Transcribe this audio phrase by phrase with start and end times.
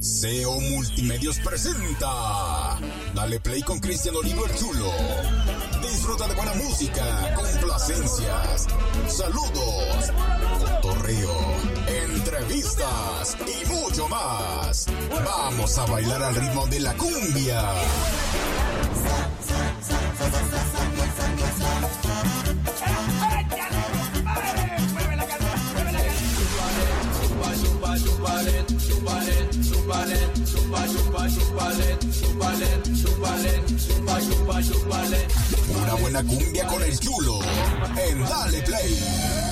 [0.00, 2.78] SEO Multimedios presenta.
[3.14, 4.90] Dale play con Cristian Olivo el Chulo.
[5.82, 8.66] Disfruta de buena música, complacencias,
[9.08, 10.12] saludos,
[10.58, 11.54] cotorreo,
[11.86, 14.86] entrevistas y mucho más.
[15.10, 17.62] Vamos a bailar al ritmo de la cumbia.
[35.82, 37.40] Una buena cumbia con el chulo
[37.96, 39.49] en Dale Play.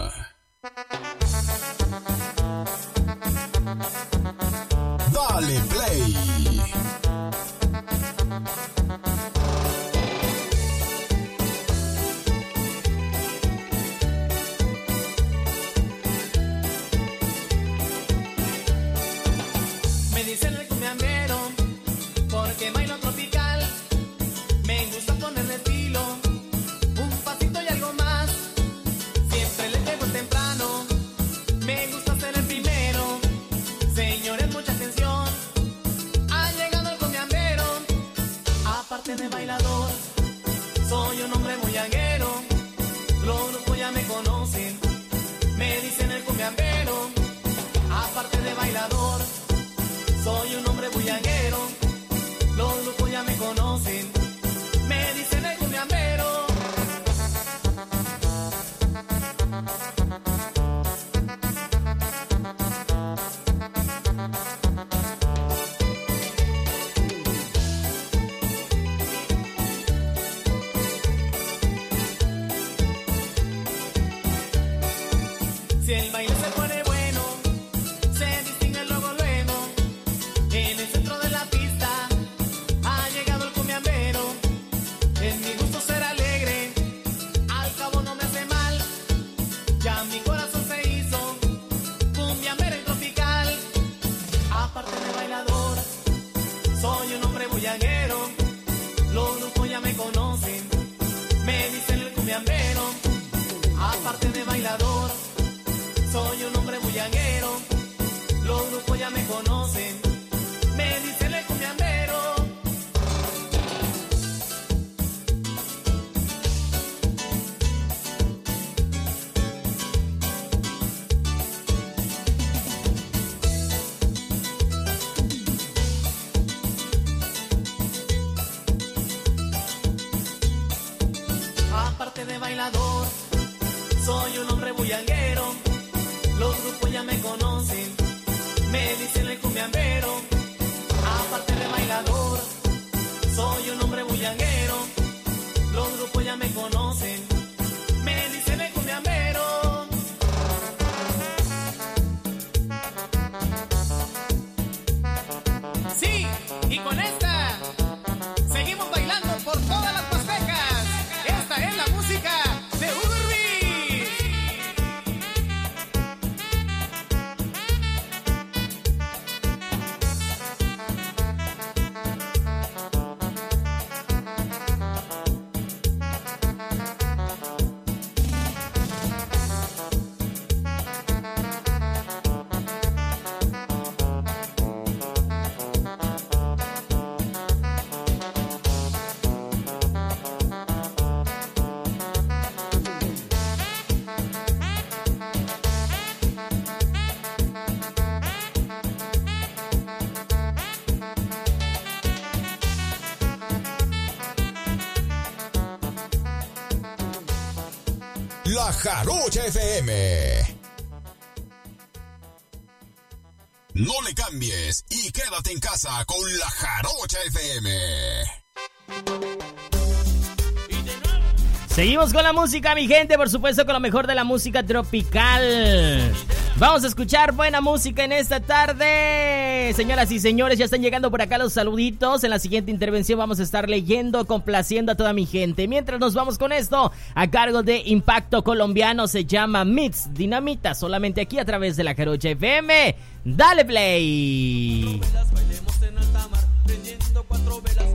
[96.82, 98.17] Soy un hombre bullaguero,
[99.13, 100.62] los grupos ya me conocen,
[101.46, 102.82] me dicen el cumbiambero,
[103.79, 105.10] aparte de bailador.
[106.12, 107.50] Soy un hombre bullaguero,
[108.44, 110.04] los grupos ya me conocen.
[136.40, 137.96] Los grupos ya me conocen,
[138.72, 140.35] me dicen el cumbiambero.
[209.34, 209.91] FM.
[213.74, 217.72] No le cambies y quédate en casa con La Jarocha FM.
[221.67, 226.13] Seguimos con la música, mi gente, por supuesto con lo mejor de la música tropical.
[226.57, 229.74] Vamos a escuchar buena música en esta tarde.
[229.75, 232.24] Señoras y señores, ya están llegando por acá los saluditos.
[232.24, 235.67] En la siguiente intervención vamos a estar leyendo, complaciendo a toda mi gente.
[235.67, 241.19] Mientras nos vamos con esto, a cargo de Impacto Colombiano, se llama Mix Dinamita, solamente
[241.19, 242.95] aquí a través de la Carocha FM.
[243.25, 245.01] Dale play.
[245.33, 246.29] Bailemos en alta
[246.63, 247.95] prendiendo cuatro velas.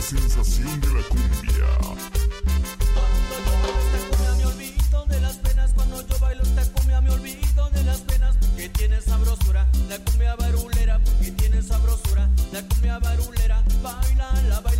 [0.00, 1.66] Sensación de la cumbia.
[3.80, 7.84] Esta cumbia me olvido de las penas cuando yo bailo esta cumbia me olvido de
[7.84, 14.32] las penas porque tiene sabrosura la cumbia barulera porque tiene sabrosura la cumbia barulera baila
[14.48, 14.79] la baila la baila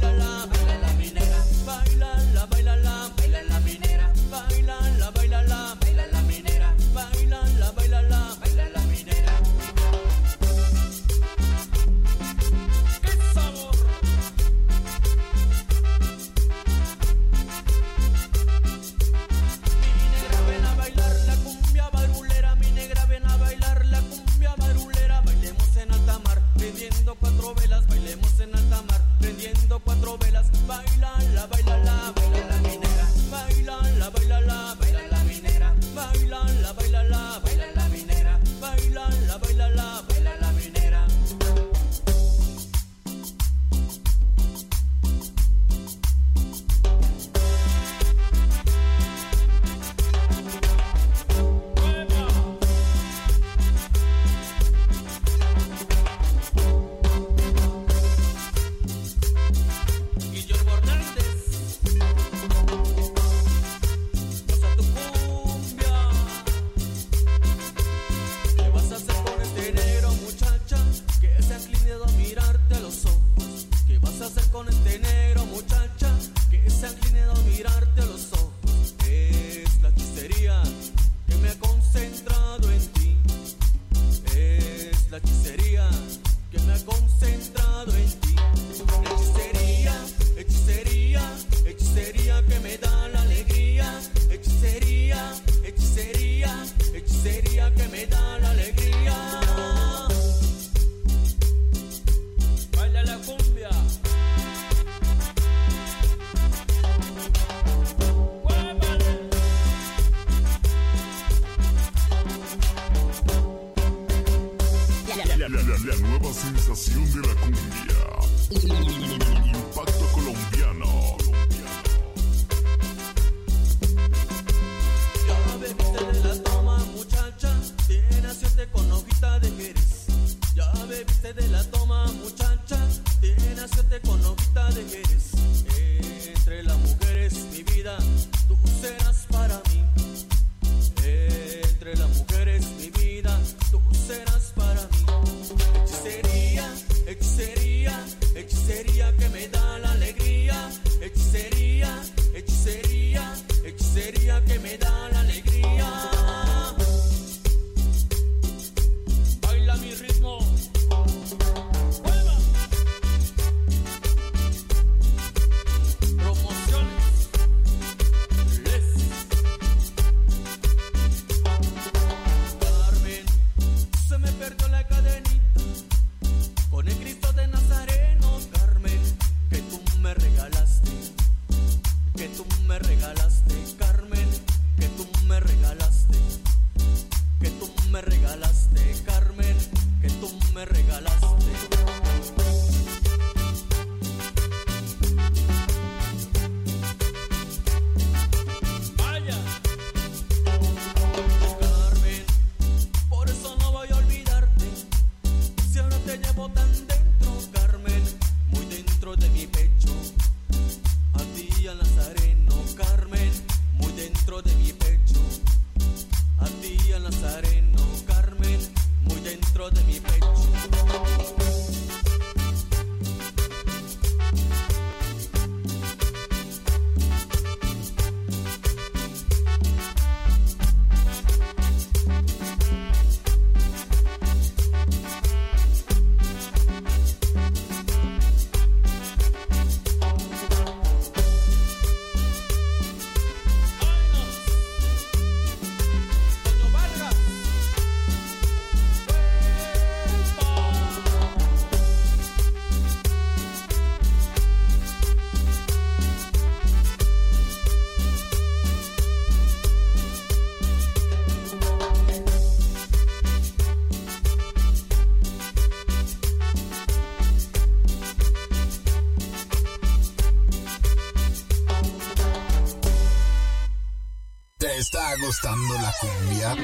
[276.01, 276.57] cumbia?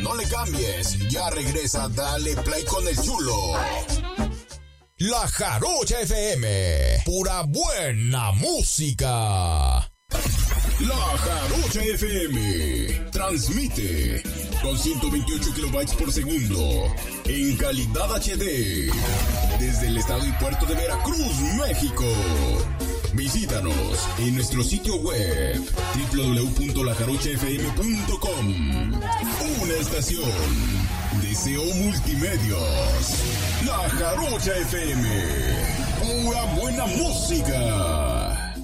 [0.00, 3.52] No le cambies, ya regresa Dale Play con el chulo.
[4.98, 9.90] La Jarocha FM, pura buena música.
[10.80, 14.22] La Jarocha FM transmite
[14.62, 18.92] con 128 kilobytes por segundo en calidad HD
[19.58, 22.04] desde el estado y puerto de Veracruz, México.
[23.14, 23.74] Visítanos
[24.18, 25.60] en nuestro sitio web
[26.12, 28.94] www.lajarochafm.com.
[29.62, 30.30] Una estación
[31.20, 33.18] Deseo Multimedios.
[33.66, 35.10] La Jarocha FM.
[36.00, 38.54] Pura buena música.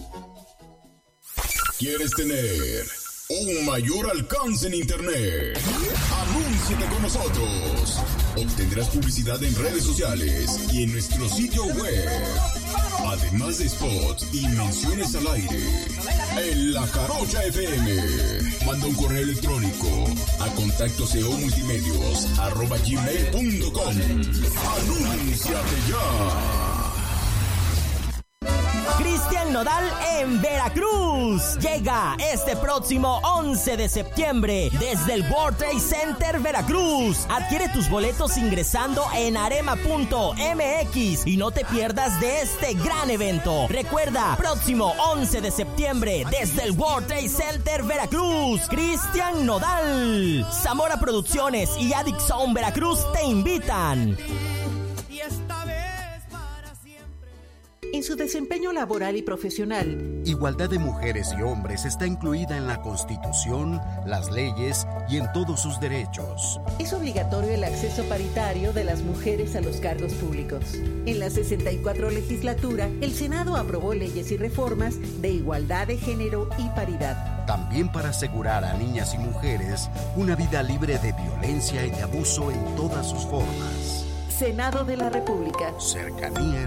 [1.79, 2.87] ¿Quieres tener
[3.29, 5.61] un mayor alcance en Internet?
[6.23, 8.01] Anúnciate con nosotros.
[8.37, 12.09] Obtendrás publicidad en redes sociales y en nuestro sitio web
[13.29, 15.61] Además de spots y menciones al aire.
[16.39, 18.65] En La Jarocha FM.
[18.65, 19.87] Manda un correo electrónico
[20.41, 23.97] a contacto multimedios arroba gmail.com.
[24.79, 26.68] Anúnciate ya.
[29.59, 31.59] Nodal en Veracruz.
[31.59, 37.27] Llega este próximo 11 de septiembre desde el World Trade Center Veracruz.
[37.29, 43.67] Adquiere tus boletos ingresando en arema.mx y no te pierdas de este gran evento.
[43.69, 48.61] Recuerda, próximo 11 de septiembre desde el World Trade Center Veracruz.
[48.69, 50.47] Cristian Nodal.
[50.53, 54.17] Zamora Producciones y Adixon Veracruz te invitan.
[57.91, 62.83] En su desempeño laboral y profesional, igualdad de mujeres y hombres está incluida en la
[62.83, 66.61] Constitución, las leyes y en todos sus derechos.
[66.79, 70.75] Es obligatorio el acceso paritario de las mujeres a los cargos públicos.
[71.07, 76.69] En la 64 legislatura, el Senado aprobó leyes y reformas de igualdad de género y
[76.77, 77.47] paridad.
[77.47, 82.51] También para asegurar a niñas y mujeres una vida libre de violencia y de abuso
[82.51, 84.05] en todas sus formas.
[84.29, 85.73] Senado de la República.
[85.81, 86.67] Cercanía y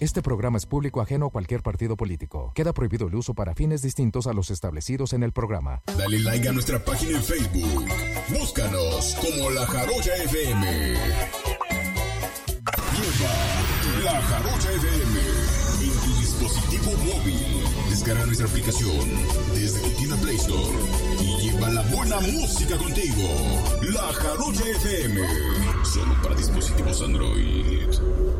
[0.00, 2.52] Este programa es público ajeno a cualquier partido político.
[2.54, 5.82] Queda prohibido el uso para fines distintos a los establecidos en el programa.
[5.98, 7.84] Dale like a nuestra página en Facebook.
[8.30, 10.94] Búscanos como La Jarocha FM.
[12.96, 13.34] Lleva
[14.02, 15.20] La Jarocha FM
[15.82, 17.62] en tu dispositivo móvil.
[17.90, 19.06] Descarga nuestra aplicación
[19.54, 20.78] desde tu tienda Play Store
[21.20, 23.28] y lleva la buena música contigo.
[23.92, 25.20] La Jarocha FM.
[25.84, 28.39] Solo para dispositivos Android.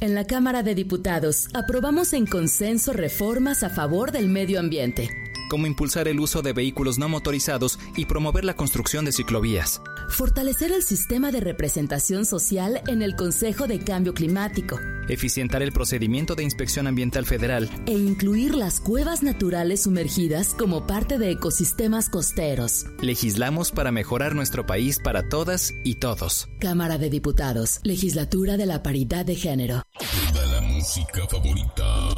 [0.00, 5.10] En la Cámara de Diputados aprobamos en consenso reformas a favor del medio ambiente
[5.48, 9.80] como impulsar el uso de vehículos no motorizados y promover la construcción de ciclovías.
[10.08, 14.80] Fortalecer el sistema de representación social en el Consejo de Cambio Climático.
[15.08, 17.70] Eficientar el procedimiento de inspección ambiental federal.
[17.86, 22.86] E incluir las cuevas naturales sumergidas como parte de ecosistemas costeros.
[23.00, 26.48] Legislamos para mejorar nuestro país para todas y todos.
[26.58, 29.82] Cámara de Diputados, Legislatura de la Paridad de Género.
[30.32, 32.14] Toda la música favorita.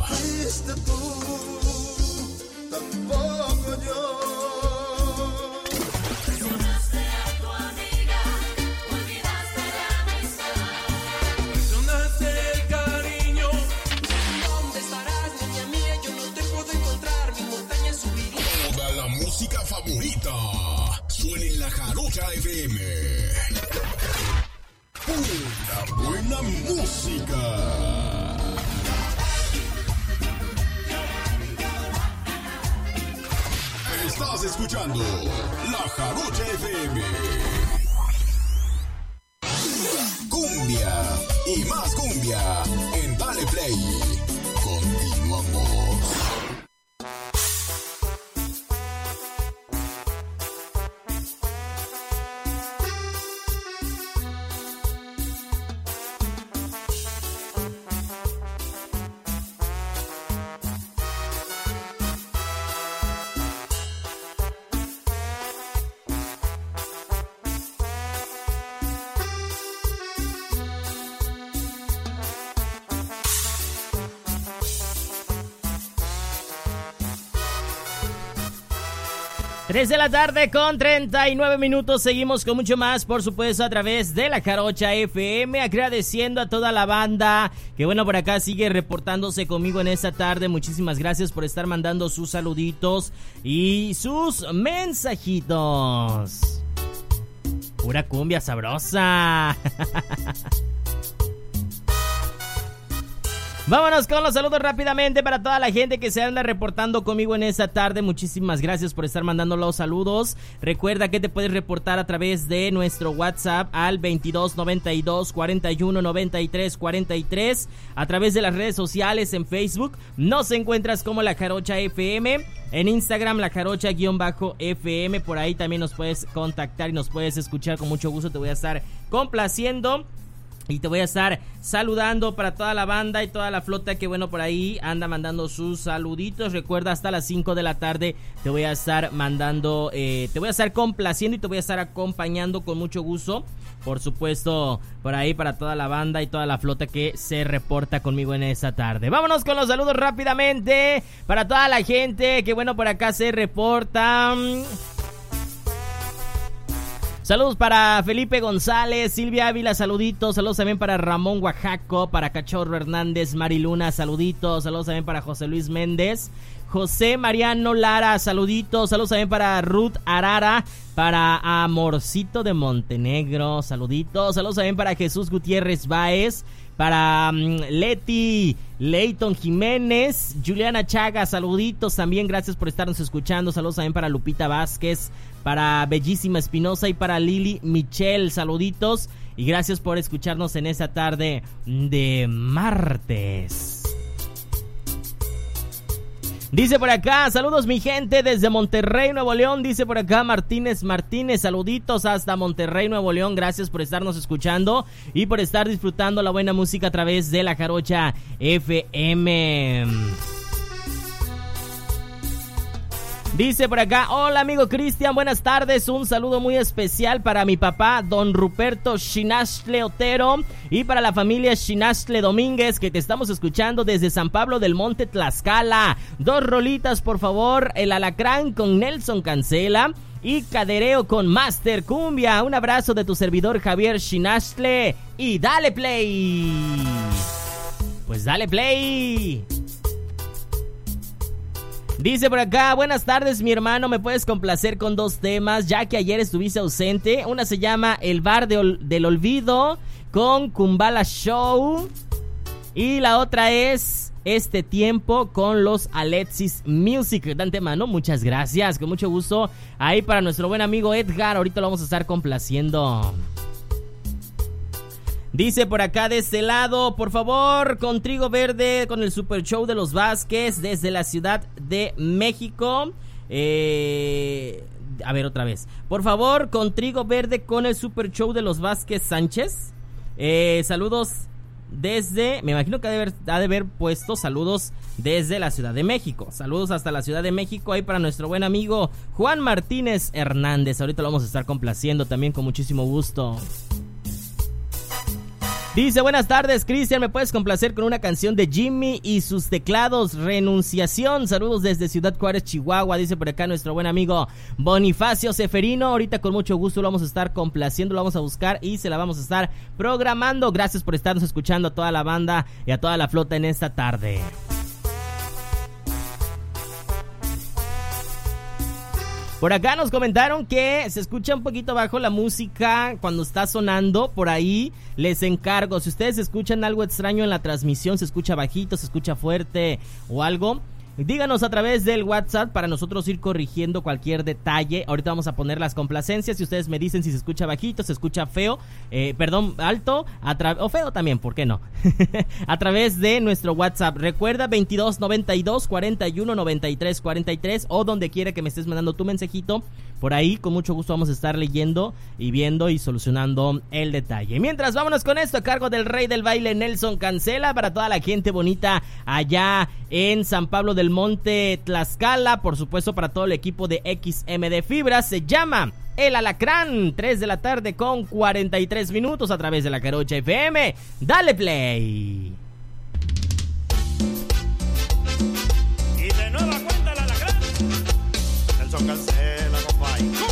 [21.70, 22.80] La Jarocha FM.
[25.06, 27.42] Pura buena música.
[34.06, 35.04] Estás escuchando
[35.70, 37.02] La Jarocha FM.
[40.28, 41.04] Cumbia
[41.46, 42.62] y más cumbia
[42.94, 43.76] en Dale Play.
[44.62, 45.89] Continuamos.
[79.70, 82.02] 3 de la tarde con 39 minutos.
[82.02, 85.60] Seguimos con mucho más, por supuesto, a través de la Carocha FM.
[85.60, 90.48] Agradeciendo a toda la banda que, bueno, por acá sigue reportándose conmigo en esta tarde.
[90.48, 93.12] Muchísimas gracias por estar mandando sus saluditos
[93.44, 96.40] y sus mensajitos.
[97.76, 99.56] Pura cumbia sabrosa.
[103.70, 107.44] Vámonos con los saludos rápidamente para toda la gente que se anda reportando conmigo en
[107.44, 108.02] esta tarde.
[108.02, 110.36] Muchísimas gracias por estar mandando los saludos.
[110.60, 117.68] Recuerda que te puedes reportar a través de nuestro WhatsApp al 2292 41 93 43.
[117.94, 122.44] A través de las redes sociales en Facebook nos encuentras como La Jarocha FM.
[122.72, 125.20] En Instagram, La Jarocha-FM.
[125.20, 128.30] Por ahí también nos puedes contactar y nos puedes escuchar con mucho gusto.
[128.30, 130.06] Te voy a estar complaciendo.
[130.70, 134.06] Y te voy a estar saludando para toda la banda y toda la flota que
[134.06, 136.52] bueno por ahí anda mandando sus saluditos.
[136.52, 140.48] Recuerda hasta las 5 de la tarde te voy a estar mandando, eh, te voy
[140.48, 143.44] a estar complaciendo y te voy a estar acompañando con mucho gusto.
[143.84, 148.00] Por supuesto, por ahí para toda la banda y toda la flota que se reporta
[148.00, 149.08] conmigo en esta tarde.
[149.08, 154.36] Vámonos con los saludos rápidamente para toda la gente que bueno por acá se reporta.
[157.30, 160.34] Saludos para Felipe González, Silvia Ávila, saluditos.
[160.34, 164.64] Saludos también para Ramón Oaxaco, para Cachorro Hernández, Mariluna, saluditos.
[164.64, 166.32] Saludos también para José Luis Méndez.
[166.70, 168.90] José Mariano Lara, saluditos.
[168.90, 170.64] Saludos también para Ruth Arara,
[170.96, 174.34] para Amorcito de Montenegro, saluditos.
[174.34, 176.44] Saludos también para Jesús Gutiérrez Baez,
[176.76, 183.52] para mm, Leti Leighton Jiménez, Juliana Chaga, saluditos también, gracias por estarnos escuchando.
[183.52, 185.12] Saludos también para Lupita Vázquez,
[185.42, 189.08] para Bellísima Espinosa y para Lili Michelle, saluditos.
[189.36, 193.80] Y gracias por escucharnos en esta tarde de martes.
[196.52, 199.62] Dice por acá, saludos mi gente desde Monterrey, Nuevo León.
[199.62, 203.36] Dice por acá Martínez Martínez, saluditos hasta Monterrey, Nuevo León.
[203.36, 207.54] Gracias por estarnos escuchando y por estar disfrutando la buena música a través de la
[207.54, 209.86] Jarocha FM.
[213.36, 218.02] Dice por acá, hola amigo Cristian, buenas tardes, un saludo muy especial para mi papá,
[218.02, 224.10] don Ruperto Shinastle Otero, y para la familia Shinastle Domínguez, que te estamos escuchando desde
[224.10, 225.96] San Pablo del Monte Tlaxcala.
[226.18, 232.42] Dos rolitas, por favor, el alacrán con Nelson Cancela y Cadereo con Master Cumbia.
[232.42, 236.52] Un abrazo de tu servidor Javier Shinastle y dale play.
[238.06, 239.44] Pues dale play.
[242.02, 245.98] Dice por acá, buenas tardes mi hermano, me puedes complacer con dos temas, ya que
[245.98, 247.26] ayer estuviste ausente.
[247.26, 249.78] Una se llama El Bar del Olvido
[250.10, 251.90] con Kumbala Show.
[252.74, 257.36] Y la otra es Este Tiempo con los Alexis Music.
[257.36, 257.86] Dan tema, ¿no?
[257.86, 259.50] Muchas gracias, con mucho gusto.
[259.78, 263.12] Ahí para nuestro buen amigo Edgar, ahorita lo vamos a estar complaciendo.
[265.40, 269.64] Dice por acá de este lado, por favor, con Trigo Verde, con el Super Show
[269.64, 272.92] de los Vázquez desde la Ciudad de México.
[273.30, 274.62] Eh,
[275.02, 275.66] a ver otra vez.
[275.88, 279.72] Por favor, con Trigo Verde con el Super Show de los Vázquez Sánchez.
[280.18, 281.12] Eh, saludos
[281.70, 285.72] desde, me imagino que ha de, haber, ha de haber puesto saludos desde la Ciudad
[285.72, 286.28] de México.
[286.32, 290.82] Saludos hasta la Ciudad de México ahí para nuestro buen amigo Juan Martínez Hernández.
[290.82, 293.38] Ahorita lo vamos a estar complaciendo también con muchísimo gusto.
[295.76, 300.14] Dice, buenas tardes, Cristian, ¿me puedes complacer con una canción de Jimmy y sus teclados?
[300.14, 301.28] Renunciación.
[301.28, 302.96] Saludos desde Ciudad Juárez, Chihuahua.
[302.96, 304.26] Dice por acá nuestro buen amigo
[304.58, 305.86] Bonifacio Seferino.
[305.86, 308.90] Ahorita con mucho gusto lo vamos a estar complaciendo, lo vamos a buscar y se
[308.90, 310.50] la vamos a estar programando.
[310.50, 313.72] Gracias por estarnos escuchando a toda la banda y a toda la flota en esta
[313.72, 314.18] tarde.
[319.40, 324.10] Por acá nos comentaron que se escucha un poquito bajo la música cuando está sonando.
[324.10, 325.80] Por ahí les encargo.
[325.80, 329.78] Si ustedes escuchan algo extraño en la transmisión, se escucha bajito, se escucha fuerte
[330.10, 330.60] o algo
[331.04, 334.84] Díganos a través del WhatsApp para nosotros ir corrigiendo cualquier detalle.
[334.86, 337.94] Ahorita vamos a poner las complacencias y ustedes me dicen si se escucha bajito, se
[337.94, 338.58] escucha feo,
[338.90, 340.04] eh, perdón, alto
[340.58, 341.62] o feo también, ¿por qué no?
[342.46, 343.96] a través de nuestro WhatsApp.
[343.96, 349.62] Recuerda 22 92 41 93 43 o donde quiera que me estés mandando tu mensajito.
[350.00, 354.38] Por ahí con mucho gusto vamos a estar leyendo y viendo y solucionando el detalle.
[354.40, 358.00] Mientras vámonos con esto a cargo del rey del baile Nelson Cancela para toda la
[358.00, 363.68] gente bonita allá en San Pablo del Monte Tlaxcala, por supuesto para todo el equipo
[363.68, 369.38] de XMD Fibras, se llama El Alacrán, 3 de la tarde con 43 minutos a
[369.38, 370.74] través de la Carocha FM.
[371.00, 372.32] Dale play.
[375.96, 377.36] Y de nueva cuenta el Alacrán,
[378.58, 380.29] Nelson Cancela, ¡Cumbia,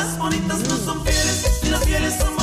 [0.00, 2.39] Las bonitas no son fieles y las fieles son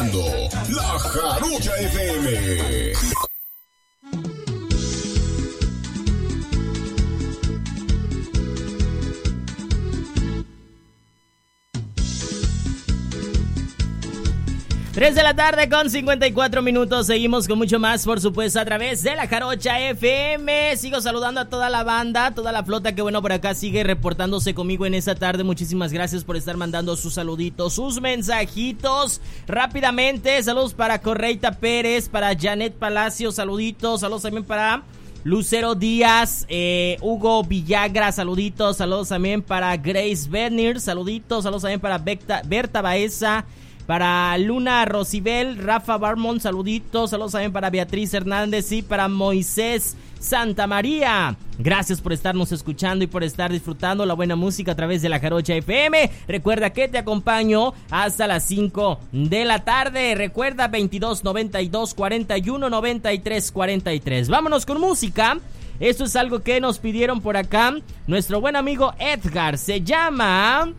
[0.00, 2.92] La Jarocha FM.
[14.92, 17.06] Tres de la tarde con 54 minutos.
[17.06, 20.76] Seguimos con mucho más, por supuesto, a través de la Jarocha FM.
[20.76, 24.52] Sigo saludando a toda la banda, toda la flota que, bueno, por acá sigue reportándose
[24.52, 25.44] conmigo en esta tarde.
[25.44, 29.20] Muchísimas gracias por estar mandando sus saluditos, sus mensajitos.
[29.50, 34.00] Rápidamente, saludos para Correita Pérez, para Janet Palacio, saluditos.
[34.00, 34.84] Saludos también para
[35.24, 38.76] Lucero Díaz, eh, Hugo Villagra, saluditos.
[38.76, 41.42] Saludos también para Grace Bernier, saluditos.
[41.42, 43.44] Saludos también para Berta, Berta Baeza.
[43.88, 47.10] Para Luna Rosibel, Rafa Barmont, saluditos.
[47.10, 51.34] Saludos también para Beatriz Hernández y para Moisés Santa María.
[51.58, 55.18] Gracias por estarnos escuchando y por estar disfrutando la buena música a través de la
[55.18, 56.10] Jarocha FM.
[56.28, 60.14] Recuerda que te acompaño hasta las 5 de la tarde.
[60.14, 64.28] Recuerda 22 92 41 93 43.
[64.28, 65.38] Vámonos con música.
[65.80, 67.74] Esto es algo que nos pidieron por acá.
[68.06, 70.72] Nuestro buen amigo Edgar se llama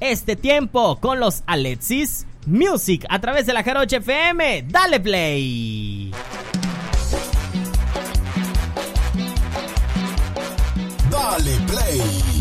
[0.00, 4.64] este tiempo con los Alexis Music a través de la Jarocha FM.
[4.68, 6.10] Dale play.
[11.44, 12.31] Dale play.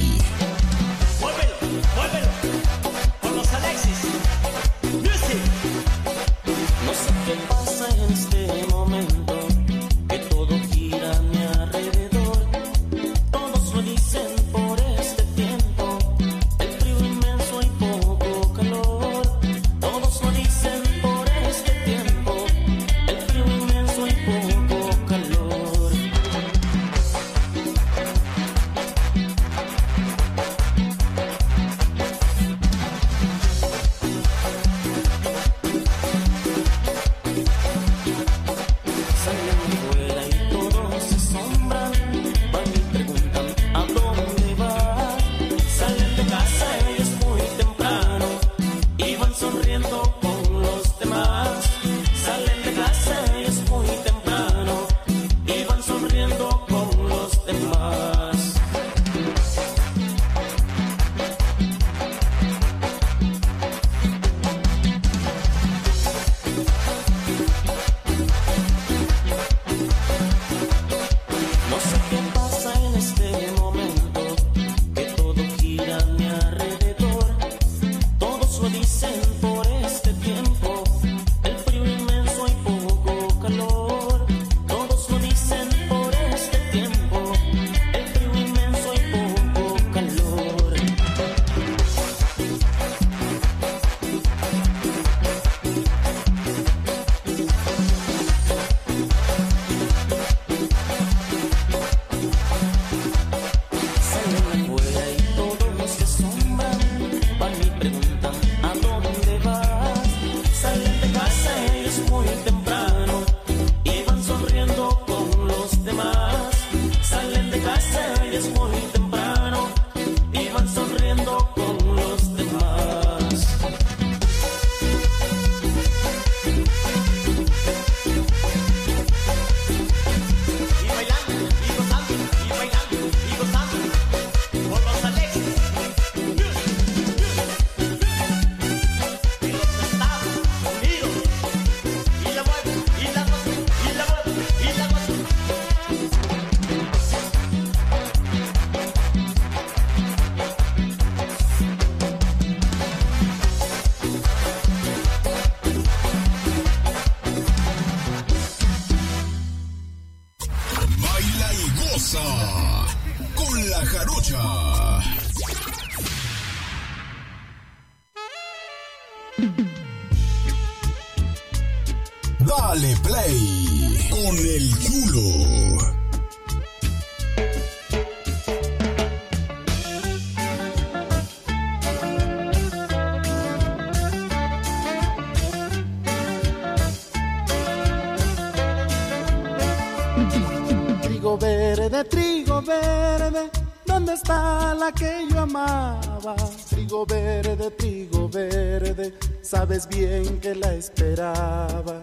[191.31, 193.49] Trigo verde, trigo verde,
[193.85, 196.35] ¿dónde está la que yo amaba?
[196.69, 202.01] Trigo verde, trigo verde, sabes bien que la esperaba.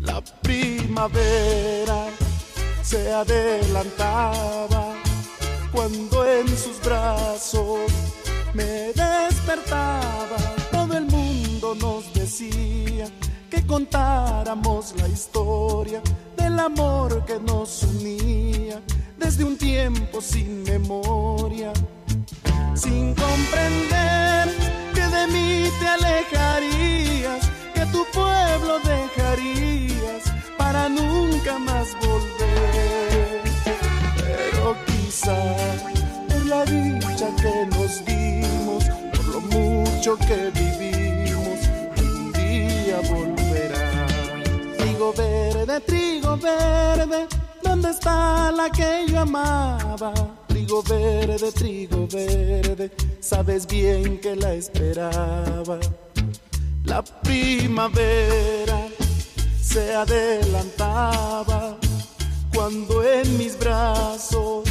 [0.00, 2.08] La primavera
[2.82, 4.92] se adelantaba
[5.72, 7.90] cuando en sus brazos
[8.52, 10.36] me despertaba.
[10.70, 13.10] Todo el mundo nos decía
[13.50, 16.02] que contáramos la historia
[16.36, 18.80] del amor que nos unía
[19.18, 21.72] desde un tiempo sin memoria,
[22.74, 24.48] sin comprender
[24.94, 30.22] que de mí te alejarías, que tu pueblo dejarías
[30.56, 33.42] para nunca más volver.
[34.16, 35.38] Pero quizá
[36.28, 38.84] por la dicha que nos dimos,
[39.14, 41.58] por lo mucho que vivimos,
[41.96, 43.37] algún día volverá.
[44.98, 47.28] Trigo verde, trigo verde,
[47.62, 50.12] ¿dónde está la que yo amaba?
[50.48, 52.90] Trigo verde, trigo verde,
[53.20, 55.78] sabes bien que la esperaba.
[56.84, 58.88] La primavera
[59.62, 61.76] se adelantaba
[62.52, 64.68] cuando en mis brazos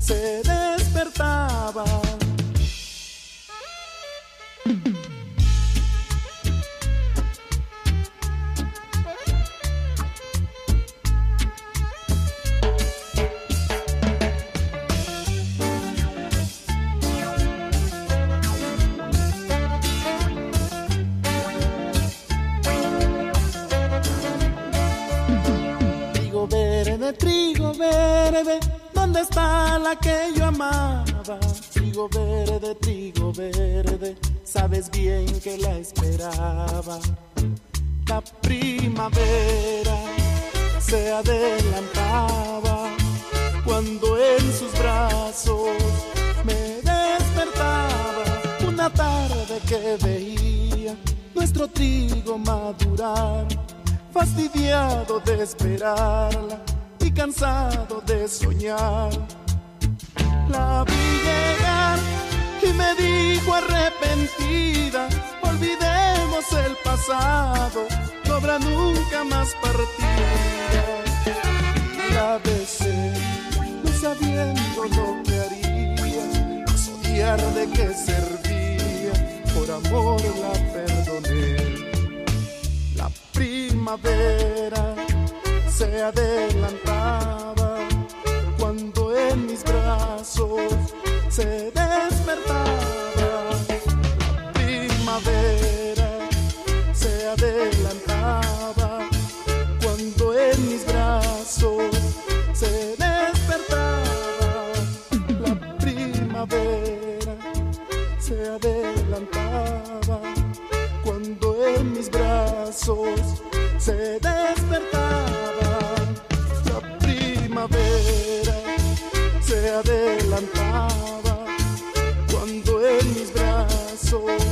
[0.00, 1.84] se despertaba.
[27.80, 28.60] Verde,
[28.92, 31.38] ¿dónde está la que yo amaba?
[31.72, 37.00] Trigo verde, trigo verde, sabes bien que la esperaba.
[38.06, 39.96] La primavera
[40.78, 42.90] se adelantaba
[43.64, 45.70] cuando en sus brazos
[46.44, 48.24] me despertaba.
[48.68, 50.94] Una tarde que veía
[51.34, 53.46] nuestro trigo madurar
[54.12, 56.60] fastidiado de esperarla
[57.12, 59.10] cansado de soñar.
[60.48, 61.98] La vi llegar
[62.62, 65.08] y me dijo arrepentida,
[65.42, 67.86] olvidemos el pasado,
[68.26, 70.82] no habrá nunca más partida.
[72.14, 73.12] La besé,
[73.84, 79.12] no sabiendo lo que haría, más odiar de qué servía,
[79.54, 81.70] por amor la perdoné
[82.96, 84.94] la primavera
[85.80, 87.78] se adelantaba
[88.58, 90.74] cuando en mis brazos
[91.30, 92.68] se despertaba.
[93.16, 96.10] La primavera
[96.92, 99.08] se adelantaba
[99.82, 101.96] cuando en mis brazos
[102.52, 104.02] se despertaba.
[105.46, 107.36] La primavera
[108.18, 110.20] se adelantaba
[111.02, 113.42] cuando en mis brazos
[113.78, 115.69] se despertaba
[119.80, 121.46] adelantaba
[122.30, 124.49] cuando en mis brazos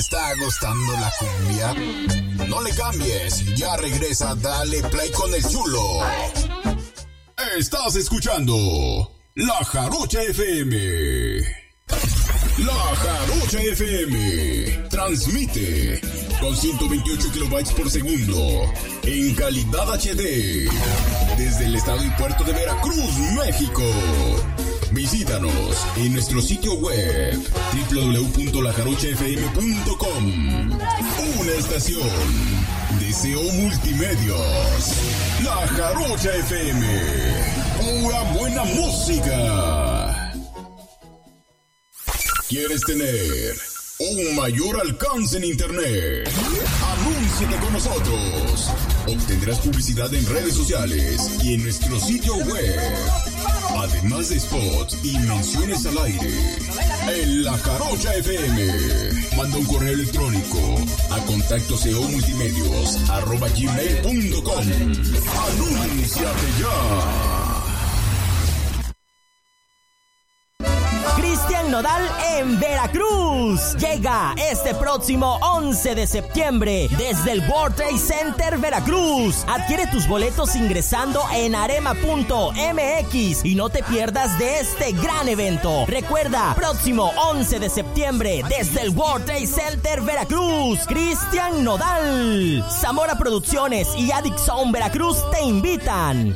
[0.00, 2.46] está gustando la cumbia?
[2.48, 6.00] No le cambies, ya regresa Dale Play con el chulo.
[7.58, 11.40] Estás escuchando La Jarocha FM.
[12.64, 16.00] La Jarocha FM transmite
[16.40, 18.72] con 128 kilobytes por segundo
[19.02, 20.70] en calidad HD
[21.36, 23.82] desde el estado y puerto de Veracruz, México.
[24.92, 25.52] Visítanos
[25.96, 27.38] en nuestro sitio web
[27.90, 30.72] www.lajarochafm.com.
[31.38, 32.08] Una estación
[32.98, 34.96] Deseo Multimedios.
[35.44, 36.84] La Jarocha FM.
[37.78, 40.32] Pura buena música.
[42.48, 43.54] ¿Quieres tener
[44.00, 46.28] un mayor alcance en Internet?
[46.82, 48.70] Anúnciate con nosotros
[49.06, 52.80] Obtendrás publicidad en redes sociales y en nuestro sitio web.
[53.78, 56.30] Además de spots y menciones al aire.
[57.08, 59.36] En La Jarocha FM.
[59.36, 60.58] Manda un correo electrónico
[61.10, 64.64] a contacto multimedios arroba gmail.com.
[65.48, 67.39] Anúnciate ya.
[71.30, 72.02] Cristian Nodal
[72.38, 73.76] en Veracruz.
[73.76, 79.44] Llega este próximo 11 de septiembre desde el World Trade Center Veracruz.
[79.46, 85.84] Adquiere tus boletos ingresando en arema.mx y no te pierdas de este gran evento.
[85.86, 90.80] Recuerda, próximo 11 de septiembre desde el World Trade Center Veracruz.
[90.88, 92.66] Cristian Nodal.
[92.68, 96.34] Zamora Producciones y Adixon Veracruz te invitan.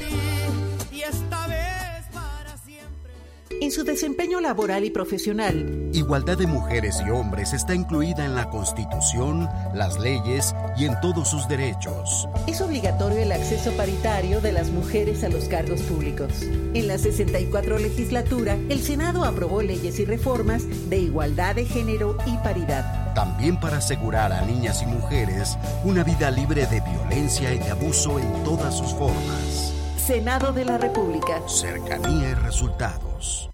[3.65, 8.51] En su desempeño laboral y profesional, Igualdad de mujeres y hombres está incluida en la
[8.51, 12.29] Constitución, las leyes y en todos sus derechos.
[12.47, 16.43] es obligatorio el acceso paritario de las mujeres a los cargos públicos.
[16.43, 22.37] En la 64 legislatura, el Senado aprobó leyes y reformas de igualdad de género y
[22.45, 23.15] paridad.
[23.15, 28.19] También para asegurar a niñas y mujeres una vida libre de violencia y de abuso
[28.19, 29.73] en todas sus formas.
[29.97, 31.41] Senado de la República.
[31.49, 33.54] Cercanía y resultados.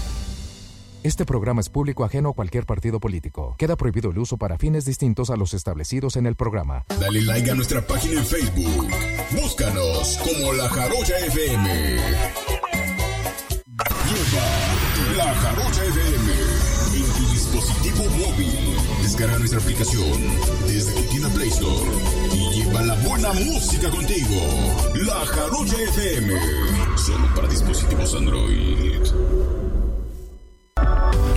[1.03, 3.55] Este programa es público ajeno a cualquier partido político.
[3.57, 6.85] Queda prohibido el uso para fines distintos a los establecidos en el programa.
[6.99, 8.87] Dale like a nuestra página en Facebook.
[9.31, 11.95] Búscanos como La Jarocha FM.
[14.05, 14.45] Lleva
[15.17, 16.33] La Jarocha FM
[16.93, 18.77] en tu dispositivo móvil.
[19.01, 20.21] Descarga nuestra aplicación
[20.67, 21.91] desde tu Play Store
[22.31, 24.39] y lleva la buena música contigo.
[25.03, 26.33] La Jarocha FM.
[26.95, 29.60] Solo para dispositivos Android.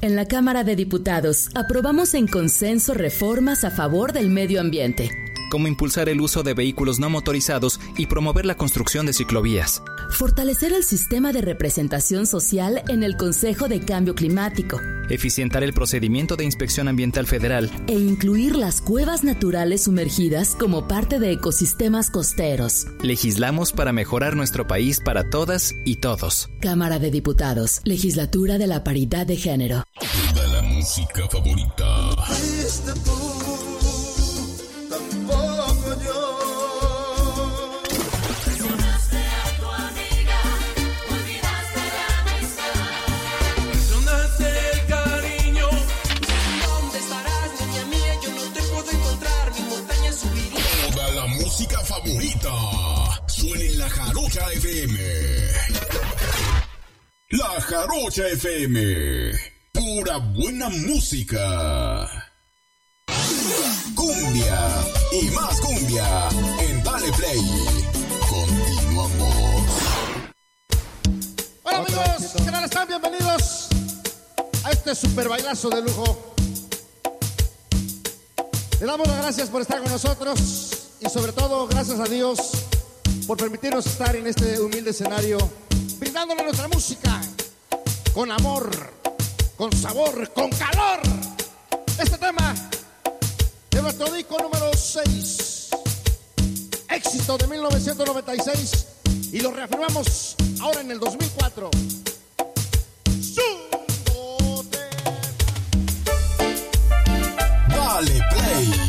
[0.00, 5.10] En la Cámara de Diputados aprobamos en consenso reformas a favor del medio ambiente.
[5.50, 9.82] como impulsar el uso de vehículos no motorizados y promover la construcción de ciclovías.
[10.10, 14.80] Fortalecer el sistema de representación social en el Consejo de Cambio Climático.
[15.08, 17.70] Eficientar el procedimiento de inspección ambiental federal.
[17.86, 22.86] E incluir las cuevas naturales sumergidas como parte de ecosistemas costeros.
[23.02, 26.50] Legislamos para mejorar nuestro país para todas y todos.
[26.60, 29.84] Cámara de Diputados, Legislatura de la Paridad de Género.
[30.34, 31.86] Toda la música favorita.
[52.08, 53.22] Favorita.
[53.26, 54.98] Suena en la Jarocha FM.
[57.30, 59.32] La Jarocha FM.
[59.72, 62.08] Pura buena música.
[63.94, 64.68] Cumbia
[65.12, 66.28] y más cumbia
[66.60, 67.40] en Dale Play.
[68.28, 69.34] Continuamos.
[71.62, 72.88] Hola amigos, ¿qué tal están?
[72.88, 73.68] Bienvenidos
[74.64, 76.34] a este super bailazo de lujo.
[78.80, 80.77] Le damos las gracias por estar con nosotros
[81.08, 82.38] y sobre todo gracias a Dios
[83.26, 85.38] por permitirnos estar en este humilde escenario,
[85.98, 87.20] brindándole nuestra música
[88.12, 88.70] con amor,
[89.56, 91.00] con sabor, con calor.
[91.98, 92.54] Este tema
[93.70, 95.70] de nuestro disco número 6,
[96.90, 98.86] éxito de 1996
[99.32, 101.70] y lo reafirmamos ahora en el 2004.
[107.68, 108.87] Dale Play.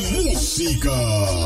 [0.00, 1.41] Música.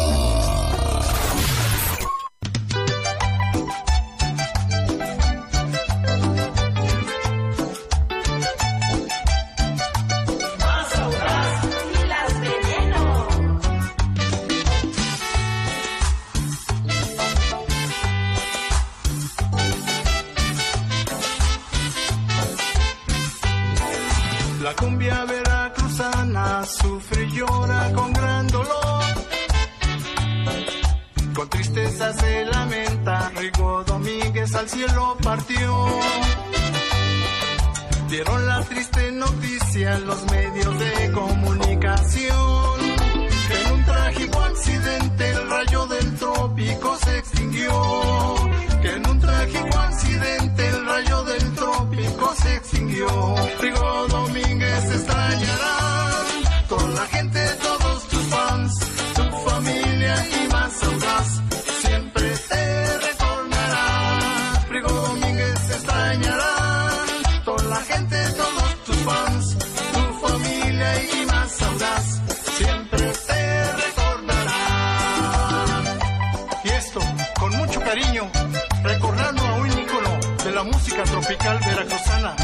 [81.27, 82.37] Tropical veracruzana,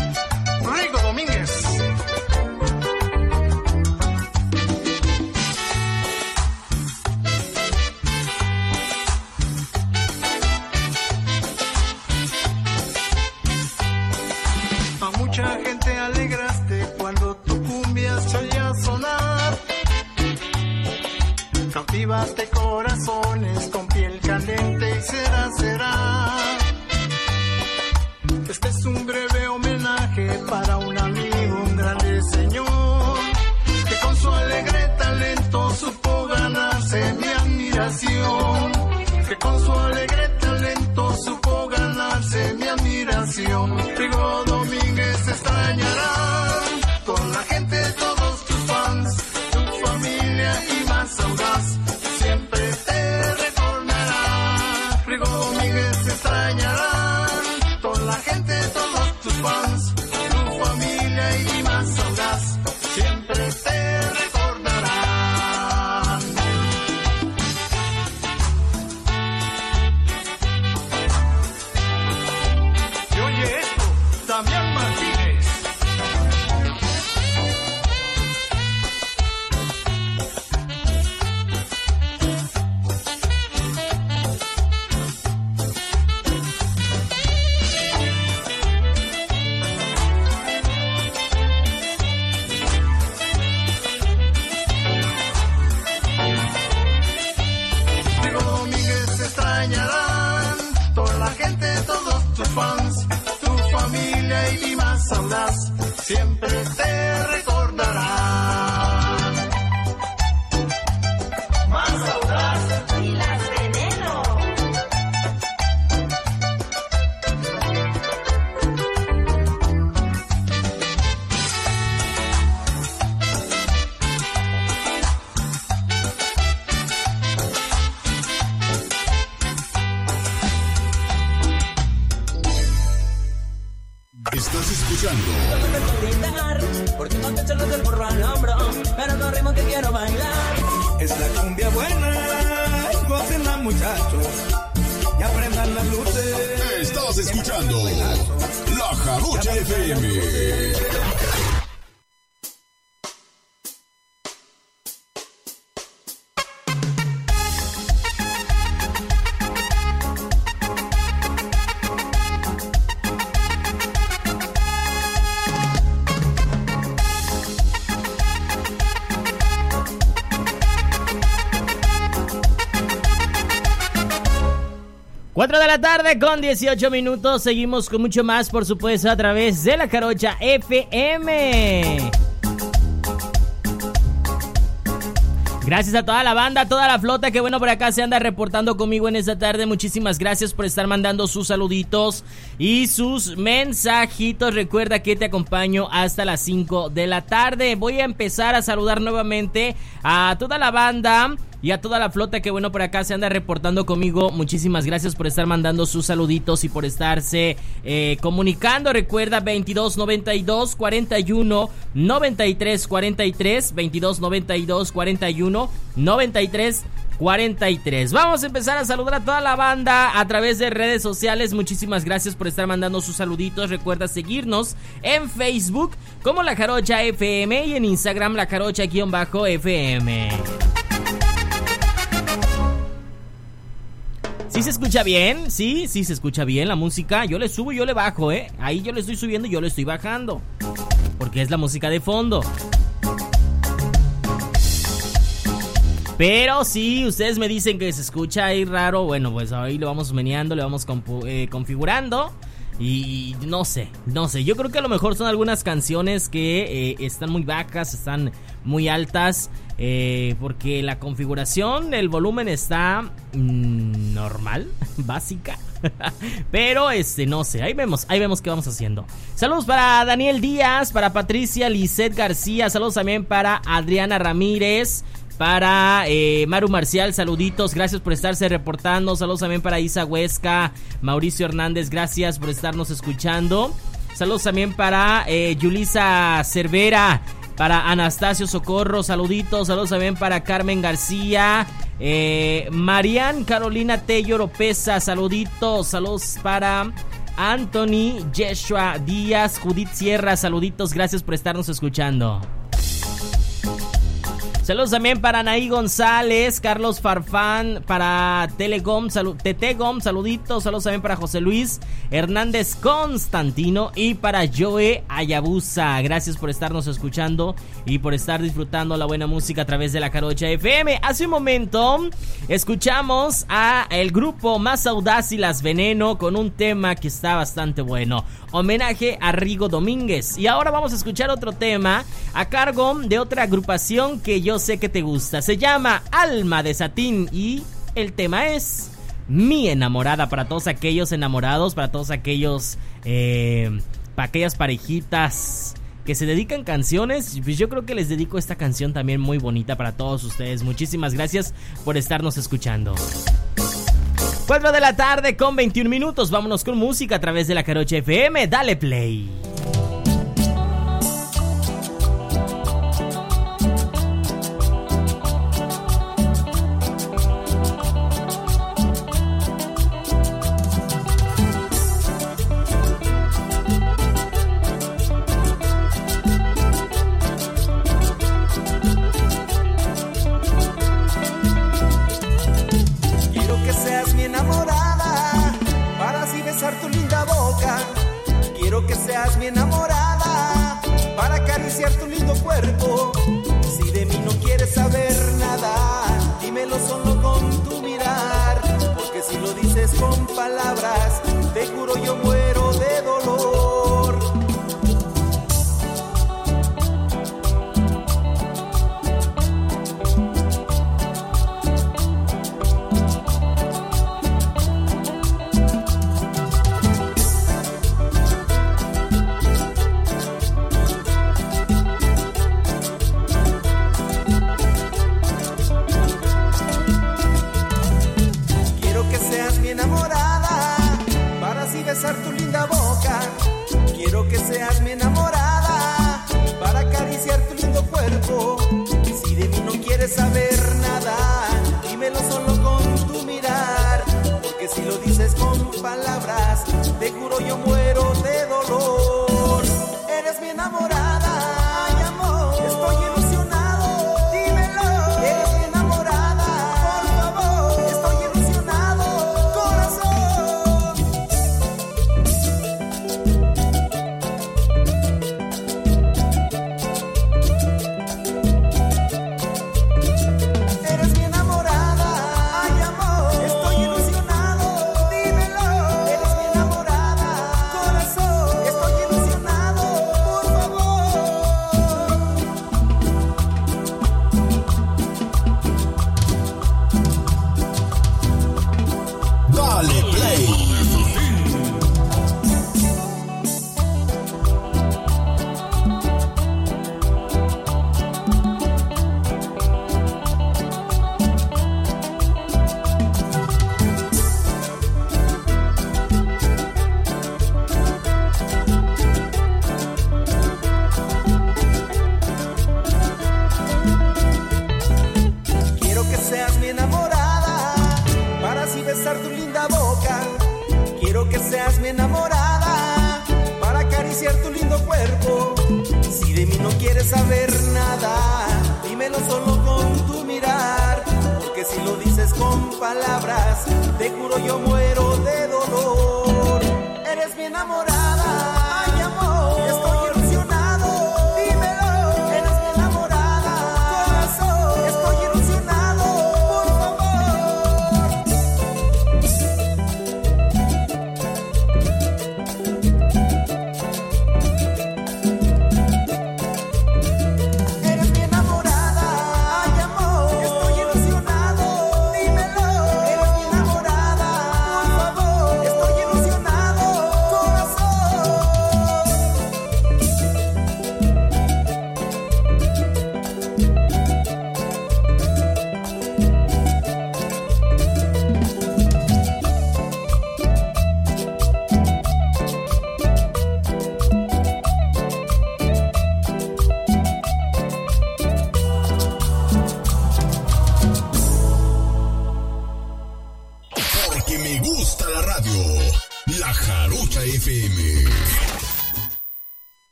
[0.75, 1.72] Rigo Domínguez.
[175.35, 177.43] 4 de la tarde con 18 minutos.
[177.43, 182.11] Seguimos con mucho más, por supuesto, a través de la Carocha FM.
[185.65, 188.19] Gracias a toda la banda, a toda la flota que bueno por acá se anda
[188.19, 189.65] reportando conmigo en esta tarde.
[189.65, 192.25] Muchísimas gracias por estar mandando sus saluditos
[192.59, 194.55] y sus mensajitos.
[194.55, 197.75] Recuerda que te acompaño hasta las 5 de la tarde.
[197.77, 202.41] Voy a empezar a saludar nuevamente a toda la banda y a toda la flota
[202.41, 204.33] que bueno por acá se anda reportando conmigo.
[204.33, 208.93] Muchísimas gracias por estar mandando sus saluditos y por estarse eh, comunicando.
[208.93, 216.85] Recuerda 22 92 41 93 43 22 92 41 93
[217.19, 218.13] 43.
[218.13, 221.55] Vamos a empezar a saludar a toda la banda a través de redes sociales.
[221.55, 223.71] Muchísimas gracias por estar mandando sus saluditos.
[223.71, 225.93] Recuerda seguirnos en Facebook
[226.25, 230.31] como La Jarocha FM y en Instagram La Jarocha-FM.
[234.53, 235.51] ¿Sí se escucha bien?
[235.51, 237.25] Sí, sí se escucha bien la música.
[237.25, 238.53] Yo le subo y yo le bajo, ¿eh?
[238.59, 240.43] Ahí yo le estoy subiendo y yo le estoy bajando.
[241.19, 242.43] Porque es la música de fondo.
[246.19, 250.13] Pero si ustedes me dicen que se escucha ahí raro, bueno, pues ahí lo vamos
[250.13, 250.87] meneando, le vamos
[251.27, 252.31] eh, configurando.
[252.79, 254.45] Y no sé, no sé.
[254.45, 258.33] Yo creo que a lo mejor son algunas canciones que eh, están muy bajas, están
[258.65, 259.51] muy altas.
[259.85, 263.03] Eh, porque la configuración, el volumen está
[263.33, 264.69] mm, normal,
[264.99, 265.59] básica.
[266.53, 269.05] Pero este, no sé, ahí vemos, ahí vemos qué vamos haciendo.
[269.35, 275.03] Saludos para Daniel Díaz, para Patricia Lisset García, saludos también para Adriana Ramírez.
[275.37, 279.17] Para eh, Maru Marcial, saluditos, gracias por estarse reportando.
[279.17, 283.75] Saludos también para Isa Huesca, Mauricio Hernández, gracias por estarnos escuchando.
[284.15, 287.23] Saludos también para eh, Yulisa Cervera,
[287.57, 289.69] para Anastasio Socorro, saluditos.
[289.69, 291.67] Saludos también para Carmen García,
[292.01, 295.89] eh, Marian Carolina Tello Oropesa, saluditos.
[295.89, 296.93] Saludos para
[297.37, 302.41] Anthony Yeshua Díaz, Judith Sierra, saluditos, gracias por estarnos escuchando.
[304.63, 310.63] Saludos también para Anaí González, Carlos Farfán, para Telegom, salu Tetegom, saluditos.
[310.63, 311.81] Saludos también para José Luis
[312.13, 316.01] Hernández Constantino y para Joe Ayabusa.
[316.03, 317.57] Gracias por estarnos escuchando
[317.87, 321.01] y por estar disfrutando la buena música a través de la Carocha FM.
[321.03, 322.09] Hace un momento
[322.47, 327.83] escuchamos a el grupo Más Audaz y Las Veneno con un tema que está bastante
[327.83, 328.25] bueno.
[328.53, 330.39] Homenaje a Rigo Domínguez.
[330.39, 332.05] Y ahora vamos a escuchar otro tema
[332.35, 335.43] a cargo de otra agrupación que yo sé que te gusta.
[335.43, 337.63] Se llama Alma de Satín y
[337.95, 338.91] el tema es
[339.29, 343.81] Mi enamorada para todos aquellos enamorados, para todos aquellos, eh,
[344.15, 347.39] para aquellas parejitas que se dedican canciones.
[347.43, 350.63] Pues yo creo que les dedico esta canción también muy bonita para todos ustedes.
[350.63, 351.55] Muchísimas gracias
[351.85, 352.95] por estarnos escuchando.
[354.47, 356.31] 4 de la tarde con 21 minutos.
[356.31, 358.47] Vámonos con música a través de la Carocha FM.
[358.49, 359.52] Dale play.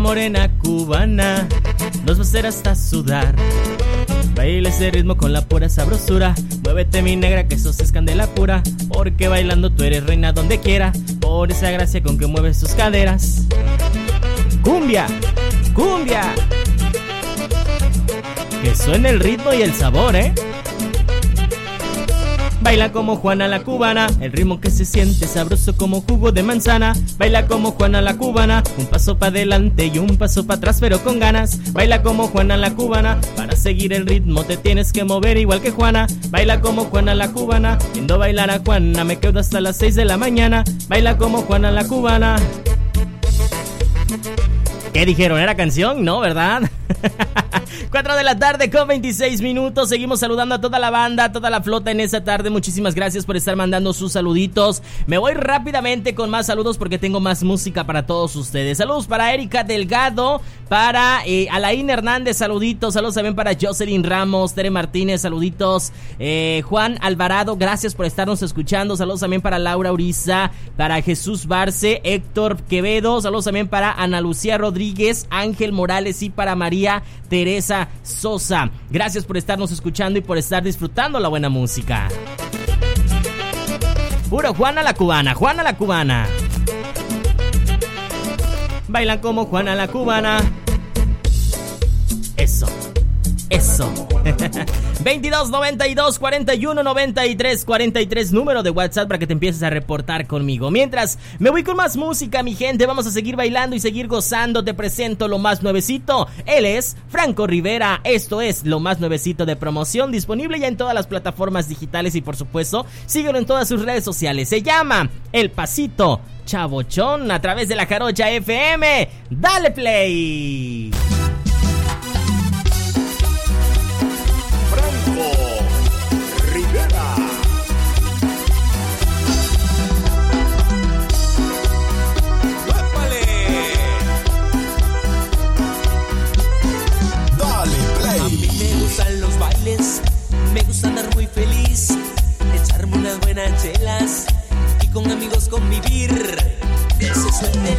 [0.00, 1.48] Morena cubana
[2.04, 3.34] nos va a hacer hasta sudar.
[4.34, 6.34] Baila ese ritmo con la pura sabrosura.
[6.62, 7.92] Muévete mi negra que sos es
[8.34, 8.62] pura.
[8.88, 10.92] Porque bailando tú eres reina donde quiera.
[11.20, 13.46] Por esa gracia con que mueves tus caderas.
[14.62, 15.06] Cumbia,
[15.74, 16.34] cumbia.
[18.62, 20.32] Que suene el ritmo y el sabor, ¿eh?
[22.68, 26.92] Baila como Juana la cubana, el ritmo que se siente sabroso como jugo de manzana.
[27.16, 31.02] Baila como Juana la cubana, un paso para adelante y un paso para atrás, pero
[31.02, 31.72] con ganas.
[31.72, 35.70] Baila como Juana la cubana, para seguir el ritmo te tienes que mover igual que
[35.70, 36.08] Juana.
[36.28, 40.04] Baila como Juana la cubana, viendo bailar a Juana me quedo hasta las 6 de
[40.04, 40.62] la mañana.
[40.88, 42.36] Baila como Juana la cubana.
[44.92, 45.40] ¿Qué dijeron?
[45.40, 46.04] ¿Era canción?
[46.04, 46.70] No, ¿verdad?
[48.08, 49.90] 4 de la tarde con 26 minutos.
[49.90, 52.48] Seguimos saludando a toda la banda, a toda la flota en esta tarde.
[52.48, 54.82] Muchísimas gracias por estar mandando sus saluditos.
[55.06, 58.78] Me voy rápidamente con más saludos porque tengo más música para todos ustedes.
[58.78, 60.40] Saludos para Erika Delgado,
[60.70, 62.94] para eh, Alain Hernández, saluditos.
[62.94, 65.92] Saludos también para Jocelyn Ramos, Tere Martínez, saluditos.
[66.18, 68.96] Eh, Juan Alvarado, gracias por estarnos escuchando.
[68.96, 73.20] Saludos también para Laura Uriza, para Jesús Barce, Héctor Quevedo.
[73.20, 78.70] Saludos también para Ana Lucía Rodríguez, Ángel Morales y para María Teresa Sosa.
[78.90, 82.08] Gracias por estarnos escuchando y por estar disfrutando la buena música.
[84.30, 86.26] Puro Juana la cubana, Juana la cubana.
[88.88, 90.40] Bailan como Juana la cubana.
[93.50, 93.68] Eso.
[93.78, 93.92] Eso.
[95.02, 100.70] 22 92 41 93 43 número de WhatsApp para que te empieces a reportar conmigo.
[100.70, 104.64] Mientras me voy con más música, mi gente, vamos a seguir bailando y seguir gozando.
[104.64, 106.28] Te presento lo más nuevecito.
[106.46, 108.00] Él es Franco Rivera.
[108.04, 112.20] Esto es lo más nuevecito de promoción, disponible ya en todas las plataformas digitales y
[112.20, 114.48] por supuesto, síguelo en todas sus redes sociales.
[114.48, 119.08] Se llama El Pasito Chabochón a través de la Jarocha FM.
[119.30, 120.90] Dale play.
[145.48, 146.36] Convivir.
[146.98, 147.78] Que se suelte el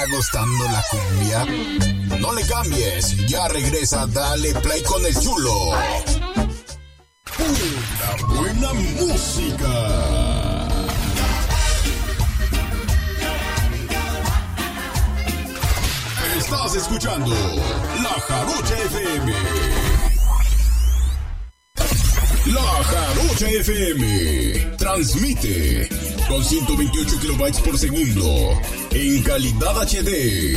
[0.00, 1.46] está gustando la cumbia?
[2.20, 5.72] No le cambies, ya regresa Dale Play con el chulo.
[7.36, 10.68] Pura buena música.
[16.38, 17.34] Estás escuchando
[18.02, 19.32] La Jarocha FM.
[22.46, 25.99] La Jarocha FM transmite
[26.30, 28.56] con 128 kilobytes por segundo
[28.92, 30.56] en calidad HD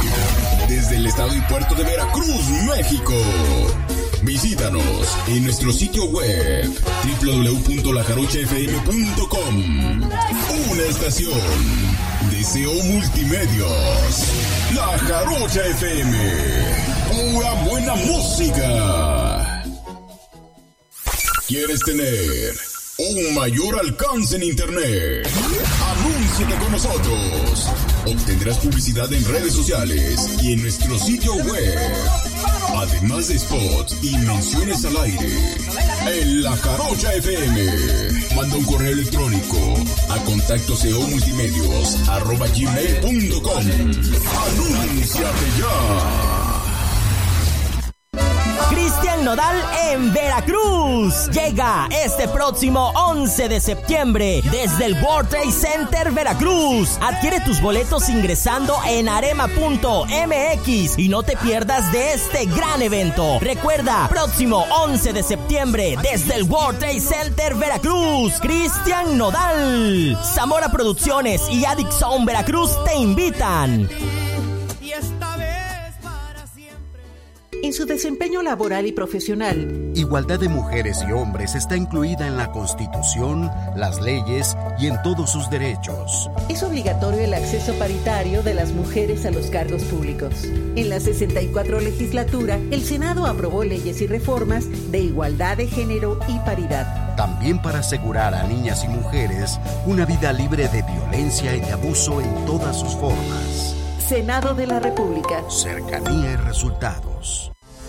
[0.70, 2.48] desde el estado y puerto de Veracruz,
[2.78, 3.16] México.
[4.22, 6.70] Visítanos en nuestro sitio web
[7.22, 10.04] www.lajarochafm.com.
[10.72, 11.42] Una estación
[12.30, 14.28] de CO Multimedios.
[14.76, 16.18] La Jarocha FM.
[17.10, 19.64] Pura buena música.
[21.48, 22.73] ¿Quieres tener
[23.14, 25.28] un mayor alcance en Internet?
[25.28, 27.70] Anúnciate con nosotros.
[28.06, 31.80] Obtendrás publicidad en redes sociales y en nuestro sitio web.
[32.76, 35.30] Además de spots y menciones al aire.
[36.08, 37.72] En La Jarocha FM.
[38.36, 39.58] Manda un correo electrónico
[40.10, 40.76] a contacto
[41.08, 43.64] multimedios arroba gmail.com.
[44.48, 46.33] Anúnciate ya.
[49.24, 49.56] Nodal
[49.90, 51.30] en Veracruz.
[51.30, 56.98] Llega este próximo 11 de septiembre desde el World Trade Center Veracruz.
[57.02, 63.40] Adquiere tus boletos ingresando en arema.mx y no te pierdas de este gran evento.
[63.40, 68.34] Recuerda, próximo 11 de septiembre desde el World Trade Center Veracruz.
[68.42, 70.18] Cristian Nodal.
[70.24, 71.94] Zamora Producciones y Addict
[72.26, 73.90] Veracruz te invitan.
[77.64, 82.52] En su desempeño laboral y profesional, Igualdad de mujeres y hombres está incluida en la
[82.52, 86.30] Constitución, las leyes y en todos sus derechos.
[86.50, 90.44] es obligatorio el acceso paritario de las mujeres a los cargos públicos.
[90.76, 96.40] En la 64 legislatura, el Senado aprobó leyes y reformas de igualdad de género y
[96.40, 97.16] paridad.
[97.16, 102.20] También para asegurar a niñas y mujeres una vida libre de violencia y de abuso
[102.20, 103.74] en todas sus formas.
[104.00, 105.50] Senado de la República.
[105.50, 107.53] Cercanía y resultados.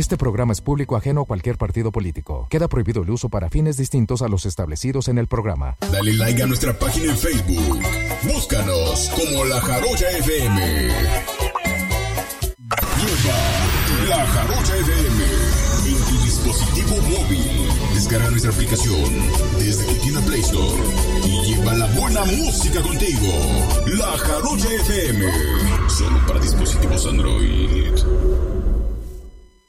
[0.00, 2.46] Este programa es público ajeno a cualquier partido político.
[2.48, 5.76] Queda prohibido el uso para fines distintos a los establecidos en el programa.
[5.92, 7.78] Dale like a nuestra página en Facebook.
[8.22, 10.88] Búscanos como La Jarocha FM.
[12.96, 15.24] Lleva La Jarocha FM
[15.84, 17.68] en tu dispositivo móvil.
[17.92, 19.04] Descarga nuestra aplicación
[19.58, 20.82] desde tu tienda Play Store
[21.26, 23.34] y lleva la buena música contigo.
[23.98, 25.26] La Jarocha FM.
[25.90, 28.49] Solo para dispositivos Android.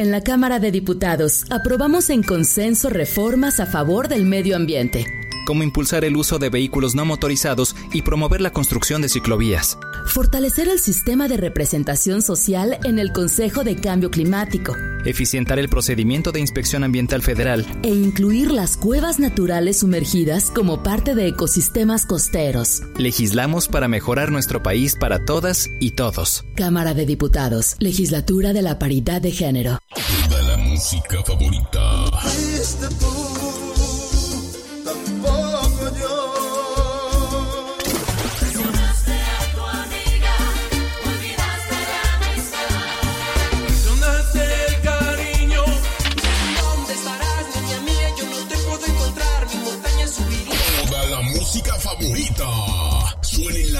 [0.00, 5.19] En la Cámara de Diputados aprobamos en consenso reformas a favor del medio ambiente.
[5.46, 9.78] Como impulsar el uso de vehículos no motorizados y promover la construcción de ciclovías.
[10.06, 14.74] Fortalecer el sistema de representación social en el Consejo de Cambio Climático.
[15.04, 17.66] Eficientar el procedimiento de inspección ambiental federal.
[17.82, 22.82] E incluir las cuevas naturales sumergidas como parte de ecosistemas costeros.
[22.98, 26.44] Legislamos para mejorar nuestro país para todas y todos.
[26.54, 29.78] Cámara de Diputados, Legislatura de la Paridad de Género.
[30.28, 31.80] Toda la música favorita.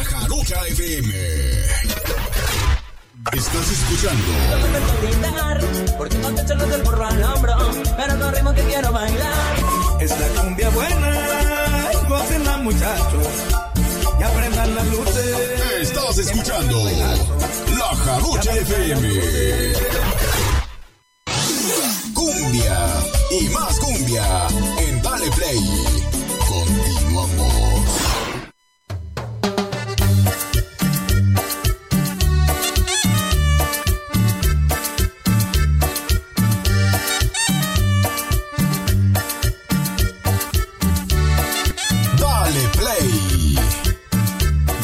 [0.04, 1.14] Jarocha FM.
[3.32, 4.32] Estás escuchando
[5.98, 7.54] Porque no te echas del burro al hombro,
[7.96, 9.56] pero con ritmo que quiero bailar.
[10.00, 13.28] Es la cumbia buena, gócenla muchachos
[14.18, 15.36] y aprendan las luces.
[15.82, 16.84] Estás escuchando
[17.78, 19.08] La Jarocha FM.
[22.14, 22.88] Cumbia
[23.30, 24.46] y más cumbia
[24.78, 26.19] en Dale Play.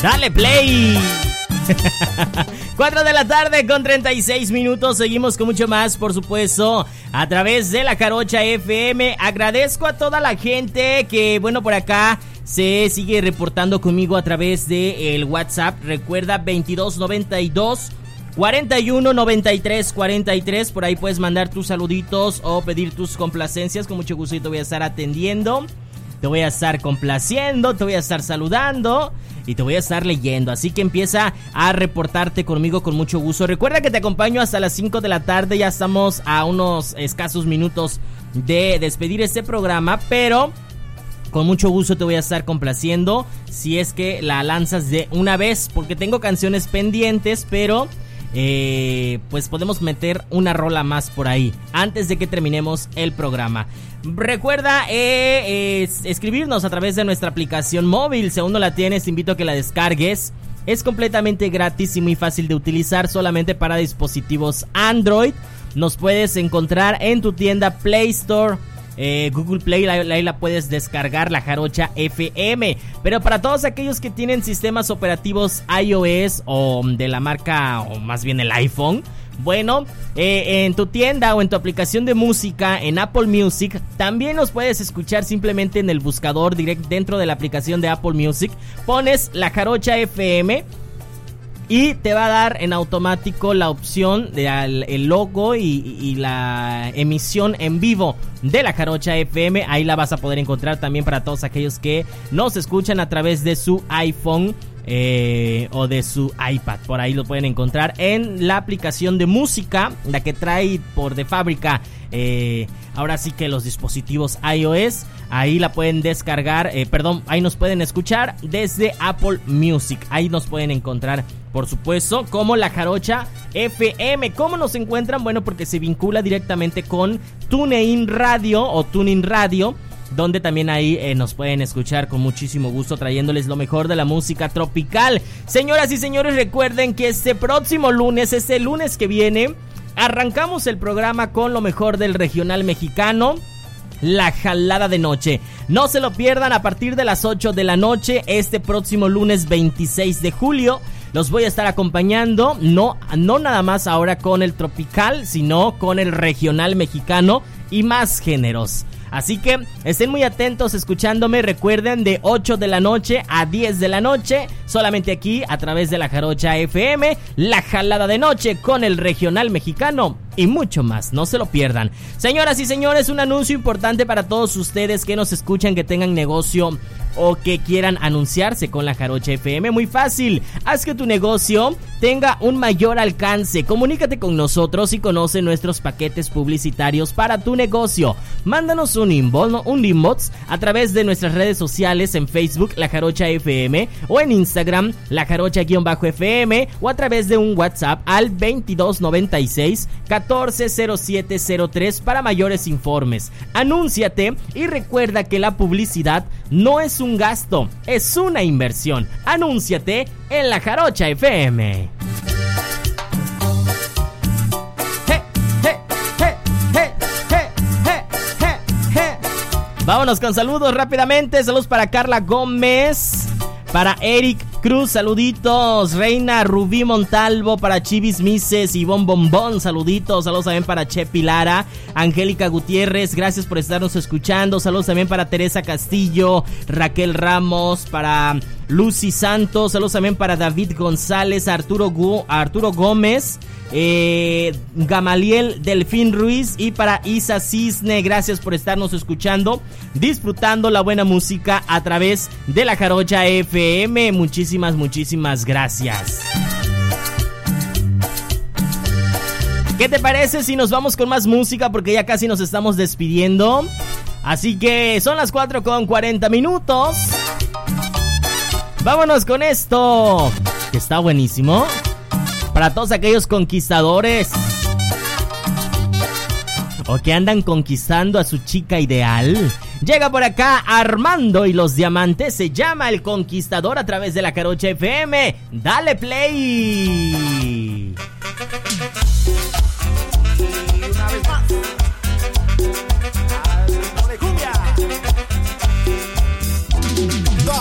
[0.07, 0.97] Dale play.
[2.77, 4.99] 4 de la tarde con 36 minutos.
[4.99, 9.17] Seguimos con mucho más, por supuesto, a través de la Carocha FM.
[9.19, 14.69] Agradezco a toda la gente que, bueno, por acá se sigue reportando conmigo a través
[14.69, 15.75] de el WhatsApp.
[15.83, 17.91] Recuerda 2292
[18.37, 20.71] 41 93 43.
[20.71, 23.89] Por ahí puedes mandar tus saluditos o pedir tus complacencias.
[23.89, 25.67] Con mucho gusto voy a estar atendiendo.
[26.21, 29.13] Te voy a estar complaciendo, te voy a estar saludando
[29.47, 30.51] y te voy a estar leyendo.
[30.53, 33.47] Así que empieza a reportarte conmigo con mucho gusto.
[33.47, 35.59] Recuerda que te acompaño hasta las 5 de la tarde.
[35.59, 38.01] Ya estamos a unos escasos minutos
[38.33, 40.53] de despedir este programa, pero
[41.31, 45.37] con mucho gusto te voy a estar complaciendo si es que la lanzas de una
[45.37, 47.89] vez, porque tengo canciones pendientes, pero
[48.35, 53.67] eh, pues podemos meter una rola más por ahí antes de que terminemos el programa.
[54.05, 58.31] Recuerda eh, es- escribirnos a través de nuestra aplicación móvil.
[58.31, 60.33] Si aún no la tienes, te invito a que la descargues.
[60.67, 65.33] Es completamente gratis y muy fácil de utilizar solamente para dispositivos Android.
[65.75, 68.57] Nos puedes encontrar en tu tienda Play Store.
[68.97, 72.77] Eh, Google Play, ahí ahí la puedes descargar, la jarocha FM.
[73.03, 78.25] Pero para todos aquellos que tienen sistemas operativos iOS o de la marca, o más
[78.25, 79.03] bien el iPhone,
[79.39, 84.37] bueno, eh, en tu tienda o en tu aplicación de música en Apple Music, también
[84.37, 88.51] nos puedes escuchar simplemente en el buscador direct dentro de la aplicación de Apple Music.
[88.87, 90.65] Pones la jarocha FM
[91.69, 96.15] y te va a dar en automático la opción de al- el logo y, y
[96.15, 99.65] la emisión en vivo de la Jarocha FM.
[99.69, 103.43] Ahí la vas a poder encontrar también para todos aquellos que nos escuchan a través
[103.43, 104.55] de su iPhone.
[104.87, 109.93] Eh, o de su iPad, por ahí lo pueden encontrar en la aplicación de música,
[110.05, 111.81] la que trae por de fábrica
[112.13, 117.57] eh, ahora sí que los dispositivos iOS, ahí la pueden descargar, eh, perdón, ahí nos
[117.57, 124.33] pueden escuchar desde Apple Music, ahí nos pueden encontrar, por supuesto, como la Jarocha FM.
[124.33, 125.25] ¿Cómo nos encuentran?
[125.25, 129.75] Bueno, porque se vincula directamente con TuneIn Radio o TuneIn Radio
[130.15, 134.05] donde también ahí eh, nos pueden escuchar con muchísimo gusto trayéndoles lo mejor de la
[134.05, 135.21] música tropical.
[135.47, 139.55] Señoras y señores, recuerden que este próximo lunes, este lunes que viene,
[139.97, 143.35] arrancamos el programa con lo mejor del regional mexicano.
[144.03, 145.41] La jalada de noche.
[145.69, 149.49] No se lo pierdan a partir de las 8 de la noche este próximo lunes
[149.49, 150.81] 26 de julio.
[151.15, 155.99] Los voy a estar acompañando, no, no nada más ahora con el tropical, sino con
[155.99, 158.85] el regional mexicano y más géneros.
[159.17, 161.41] Así que estén muy atentos escuchándome.
[161.41, 165.89] Recuerden de 8 de la noche a 10 de la noche, solamente aquí a través
[165.89, 171.15] de la Jarocha FM, la jalada de noche con el regional mexicano y mucho más.
[171.15, 171.91] No se lo pierdan.
[172.19, 176.79] Señoras y señores, un anuncio importante para todos ustedes que nos escuchan, que tengan negocio
[177.17, 179.71] o que quieran anunciarse con la Jarocha FM.
[179.71, 180.43] Muy fácil.
[180.65, 183.65] Haz que tu negocio tenga un mayor alcance.
[183.65, 188.17] Comunícate con nosotros y conoce nuestros paquetes publicitarios para tu negocio.
[188.45, 193.29] Mándanos un inbox, un inbox a través de nuestras redes sociales en Facebook La Jarocha
[193.29, 202.01] FM o en Instagram La Jarocha-FM o a través de un WhatsApp al 2296 140703
[202.01, 203.33] para mayores informes.
[203.55, 209.09] Anúnciate y recuerda que la publicidad no es un gasto, es una inversión.
[209.25, 212.36] Anúnciate en La Jarocha FM.
[219.87, 221.43] Vámonos con saludos rápidamente.
[221.45, 223.29] Saludos para Carla Gómez.
[223.73, 225.93] Para Eric Cruz, saluditos.
[225.93, 227.57] Reina Rubí Montalvo.
[227.57, 228.75] Para Chivis Mises.
[228.75, 230.25] Ivonne Bombón, saluditos.
[230.25, 231.67] Saludos también para Che Pilara.
[231.95, 234.59] Angélica Gutiérrez, gracias por estarnos escuchando.
[234.59, 236.43] Saludos también para Teresa Castillo.
[236.67, 237.87] Raquel Ramos.
[237.89, 243.39] Para Lucy Santos, saludos también para David González, Arturo, Gu, Arturo Gómez,
[243.73, 249.63] eh, Gamaliel Delfín Ruiz y para Isa Cisne, gracias por estarnos escuchando,
[249.95, 256.23] disfrutando la buena música a través de la Jarocha FM, muchísimas, muchísimas gracias.
[259.79, 261.71] ¿Qué te parece si nos vamos con más música?
[261.71, 263.67] Porque ya casi nos estamos despidiendo.
[264.23, 266.97] Así que son las 4 con 40 minutos.
[268.87, 270.31] Vámonos con esto,
[270.71, 271.67] que está buenísimo.
[272.55, 274.31] Para todos aquellos conquistadores
[276.87, 279.51] o que andan conquistando a su chica ideal.
[279.85, 282.35] Llega por acá Armando y los Diamantes.
[282.35, 285.35] Se llama El Conquistador a través de la Carocha FM.
[285.51, 287.93] Dale play.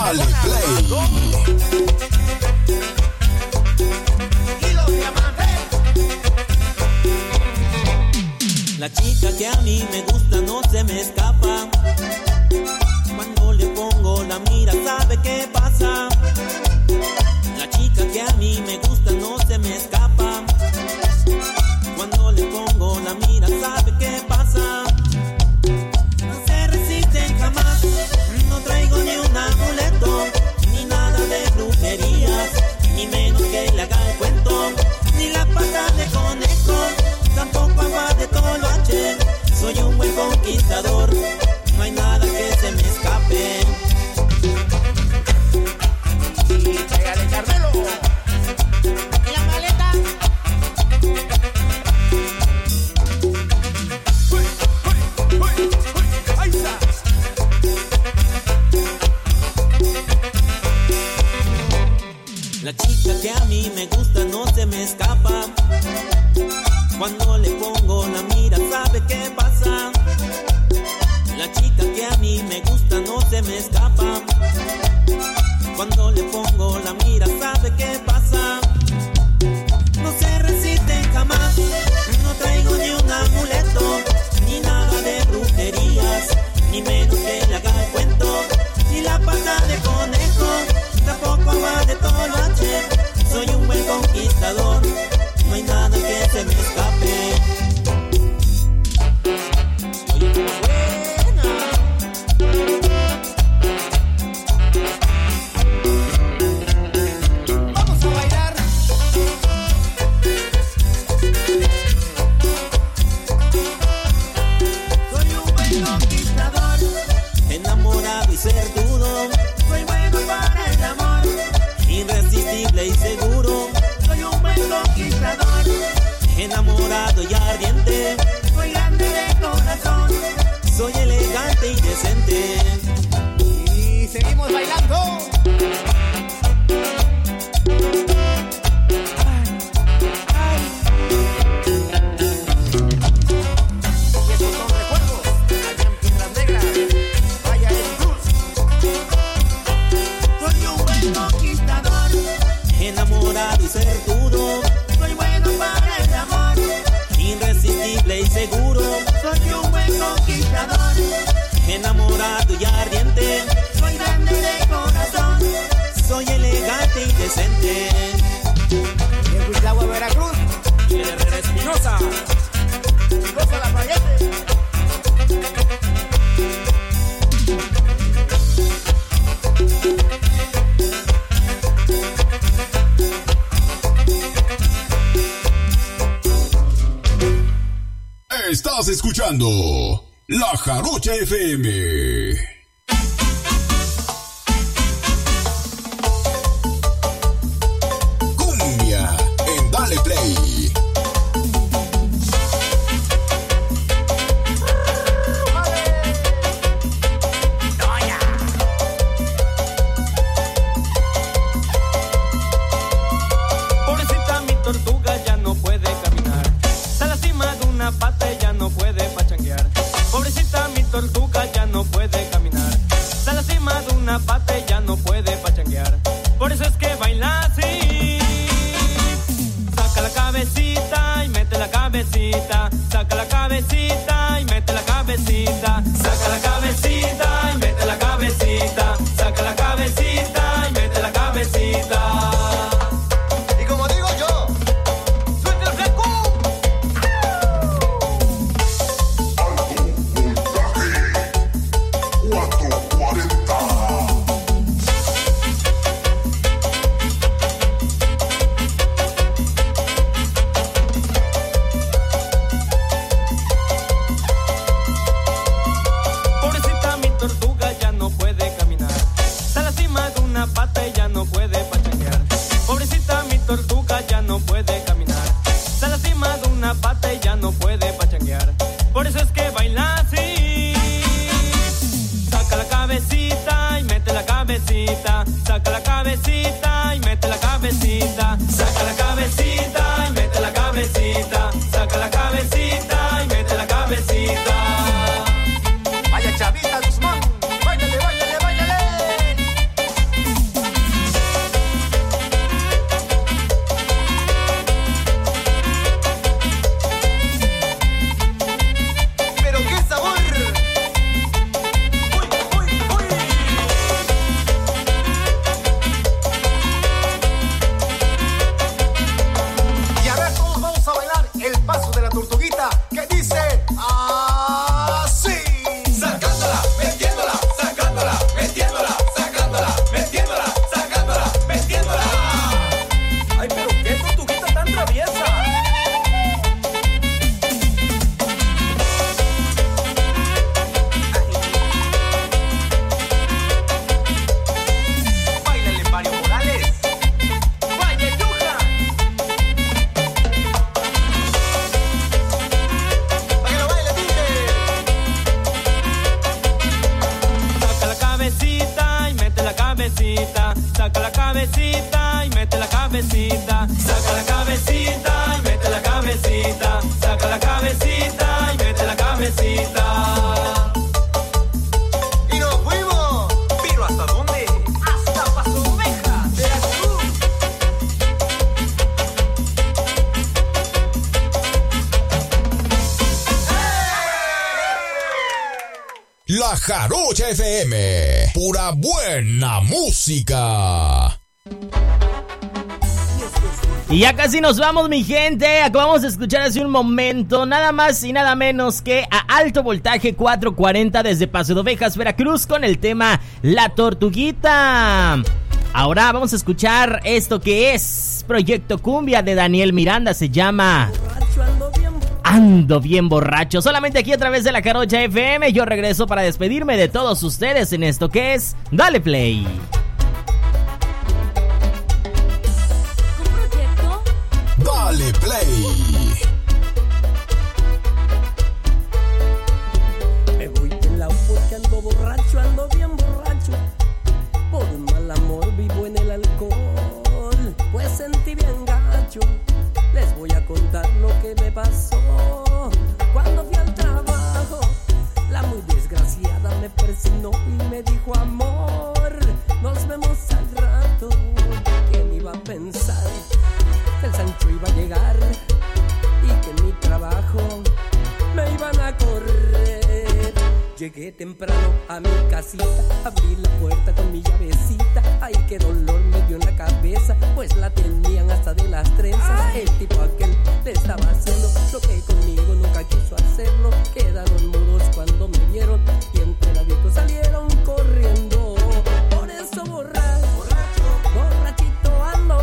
[0.06, 0.22] Play.
[4.62, 4.66] Y.
[8.78, 11.35] La chica que a mí me gusta no se me escapa
[40.46, 40.95] quitador.
[75.76, 77.15] cuando le pongo la mía.
[190.28, 192.15] La Jarocha FM.
[360.06, 360.54] Cabecita.
[360.76, 363.66] Saca la cabecita y mete la cabecita.
[363.78, 366.80] Saca la cabecita y mete la cabecita.
[367.00, 370.72] Saca la cabecita y mete la cabecita.
[372.32, 373.34] Y nos fuimos.
[373.62, 374.46] ¿Pero hasta dónde?
[374.86, 376.30] Hasta Paso Oveja.
[386.26, 388.25] La Jarocha FM.
[388.36, 391.18] Pura buena música.
[393.88, 395.62] Y ya casi nos vamos, mi gente.
[395.62, 400.12] Acabamos de escuchar hace un momento, nada más y nada menos que a alto voltaje
[400.12, 405.14] 440 desde Paso de Ovejas, Veracruz, con el tema La Tortuguita.
[405.72, 410.12] Ahora vamos a escuchar esto que es Proyecto Cumbia de Daniel Miranda.
[410.12, 410.92] Se llama
[412.28, 413.62] Ando bien borracho.
[413.62, 415.52] Solamente aquí a través de la Carocha FM.
[415.52, 419.46] Yo regreso para despedirme de todos ustedes en esto que es Dale Play.
[424.58, 425.65] Dale Play.
[440.76, 442.70] Contar lo que me pasó.
[443.12, 444.60] Cuando fui al trabajo,
[445.30, 449.18] la muy desgraciada me persignó y me dijo amor.
[449.62, 451.08] Nos vemos al rato.
[451.90, 453.10] ¿Quién iba a pensar
[454.00, 455.45] que el Sancho iba a llegar?
[460.78, 462.66] Llegué temprano a mi casita,
[463.02, 465.02] abrí la puerta con mi llavecita.
[465.22, 469.56] Ay, qué dolor me dio en la cabeza, pues la tenían hasta de las trenzas.
[469.56, 470.36] El tipo aquel
[470.66, 473.70] le estaba haciendo lo que conmigo nunca quiso hacerlo.
[473.94, 475.80] Quedaron mudos cuando me vieron
[476.12, 478.54] y entre la salieron corriendo.
[479.08, 480.82] Por eso borracho,
[481.14, 482.36] borrachito ando,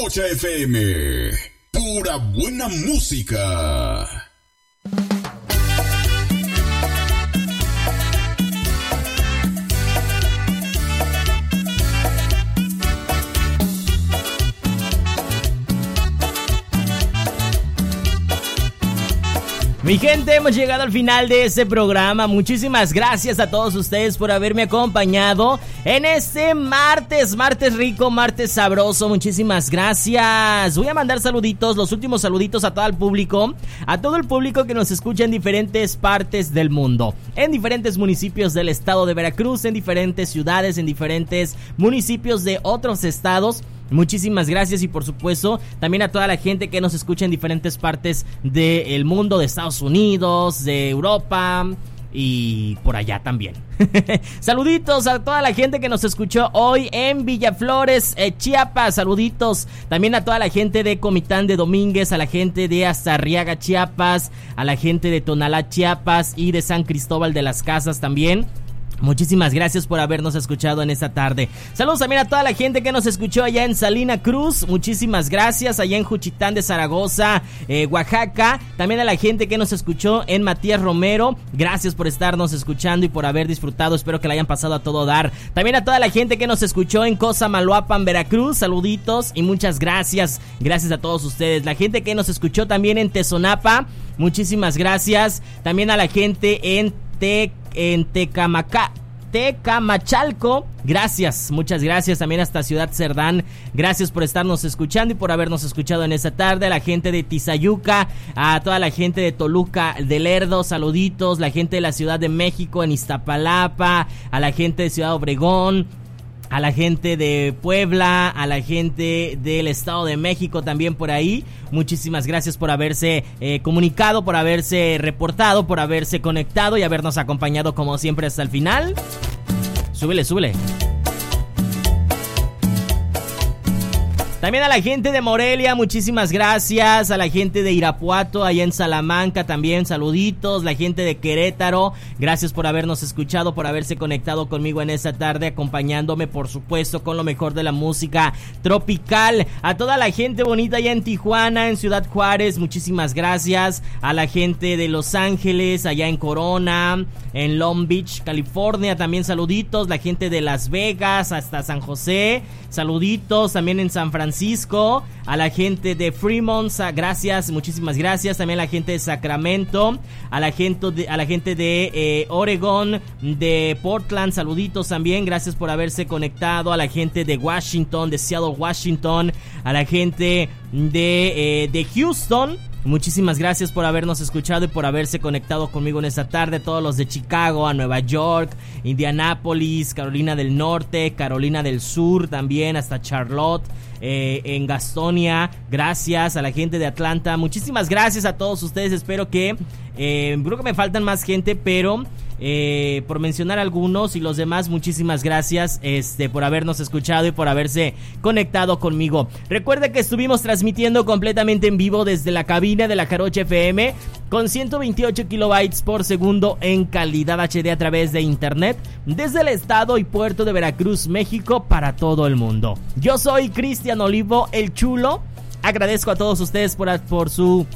[0.00, 1.30] Jarocha FM.
[1.70, 3.89] Pura buena música.
[20.00, 22.26] Gente, hemos llegado al final de este programa.
[22.26, 29.10] Muchísimas gracias a todos ustedes por haberme acompañado en este martes, martes rico, martes sabroso.
[29.10, 30.74] Muchísimas gracias.
[30.78, 33.54] Voy a mandar saluditos, los últimos saluditos a todo el público,
[33.84, 38.54] a todo el público que nos escucha en diferentes partes del mundo, en diferentes municipios
[38.54, 43.62] del estado de Veracruz, en diferentes ciudades, en diferentes municipios de otros estados.
[43.90, 47.76] Muchísimas gracias y por supuesto también a toda la gente que nos escucha en diferentes
[47.76, 51.66] partes del mundo, de Estados Unidos, de Europa
[52.12, 53.54] y por allá también.
[54.40, 58.96] Saluditos a toda la gente que nos escuchó hoy en Villaflores, eh, Chiapas.
[58.96, 63.58] Saluditos también a toda la gente de Comitán de Domínguez, a la gente de Azarriaga,
[63.58, 68.46] Chiapas, a la gente de Tonalá, Chiapas y de San Cristóbal de las Casas también.
[69.00, 71.48] Muchísimas gracias por habernos escuchado en esta tarde.
[71.72, 74.68] Saludos también a toda la gente que nos escuchó allá en Salina Cruz.
[74.68, 75.80] Muchísimas gracias.
[75.80, 78.60] Allá en Juchitán de Zaragoza, eh, Oaxaca.
[78.76, 81.36] También a la gente que nos escuchó en Matías Romero.
[81.52, 83.94] Gracias por estarnos escuchando y por haber disfrutado.
[83.94, 85.32] Espero que la hayan pasado a todo dar.
[85.54, 88.58] También a toda la gente que nos escuchó en Cosa Maloapan, Veracruz.
[88.58, 90.40] Saluditos y muchas gracias.
[90.60, 91.64] Gracias a todos ustedes.
[91.64, 93.86] La gente que nos escuchó también en Tezonapa.
[94.20, 95.42] Muchísimas gracias.
[95.62, 98.92] También a la gente en Te en Tecamaca.
[99.32, 100.66] Tecamachalco.
[100.84, 103.44] Gracias, muchas gracias también hasta Ciudad Cerdán.
[103.72, 106.66] Gracias por estarnos escuchando y por habernos escuchado en esta tarde.
[106.66, 111.38] A la gente de Tizayuca, a toda la gente de Toluca, de Lerdo, saluditos.
[111.38, 115.86] La gente de la Ciudad de México, en Iztapalapa, a la gente de Ciudad Obregón,
[116.50, 121.44] a la gente de Puebla, a la gente del Estado de México también por ahí.
[121.70, 127.74] Muchísimas gracias por haberse eh, comunicado, por haberse reportado, por haberse conectado y habernos acompañado
[127.74, 128.94] como siempre hasta el final.
[129.92, 130.52] Súbele, súbele.
[134.40, 137.10] También a la gente de Morelia, muchísimas gracias.
[137.10, 140.64] A la gente de Irapuato, allá en Salamanca también, saluditos.
[140.64, 145.48] La gente de Querétaro, gracias por habernos escuchado, por haberse conectado conmigo en esta tarde,
[145.48, 149.46] acompañándome, por supuesto, con lo mejor de la música tropical.
[149.60, 153.82] A toda la gente bonita allá en Tijuana, en Ciudad Juárez, muchísimas gracias.
[154.00, 157.04] A la gente de Los Ángeles, allá en Corona,
[157.34, 159.90] en Long Beach, California, también saluditos.
[159.90, 162.40] La gente de Las Vegas, hasta San José,
[162.70, 163.52] saluditos.
[163.52, 164.29] También en San Francisco.
[164.30, 168.36] Francisco, a la gente de Fremont, gracias, muchísimas gracias.
[168.36, 169.98] También a la gente de Sacramento,
[170.30, 175.24] a la gente de, a la gente de eh, Oregon, de Portland, saluditos también.
[175.24, 176.72] Gracias por haberse conectado.
[176.72, 179.32] A la gente de Washington, de Seattle, Washington,
[179.64, 182.56] a la gente de, eh, de Houston.
[182.84, 186.60] Muchísimas gracias por habernos escuchado y por haberse conectado conmigo en esta tarde.
[186.60, 188.50] Todos los de Chicago, a Nueva York,
[188.84, 193.64] Indianápolis, Carolina del Norte, Carolina del Sur también, hasta Charlotte,
[194.00, 195.50] eh, en Gastonia.
[195.70, 197.36] Gracias a la gente de Atlanta.
[197.36, 198.92] Muchísimas gracias a todos ustedes.
[198.92, 199.56] Espero que...
[199.96, 202.04] Eh, creo que me faltan más gente, pero...
[202.40, 207.48] Eh, por mencionar algunos y los demás, muchísimas gracias este, por habernos escuchado y por
[207.48, 209.28] haberse conectado conmigo.
[209.48, 213.94] Recuerde que estuvimos transmitiendo completamente en vivo desde la cabina de la Jarocha FM
[214.30, 219.98] con 128 kilobytes por segundo en calidad HD a través de internet desde el estado
[219.98, 222.78] y puerto de Veracruz, México para todo el mundo.
[222.96, 225.22] Yo soy Cristian Olivo, el chulo.
[225.62, 227.66] Agradezco a todos ustedes por, por su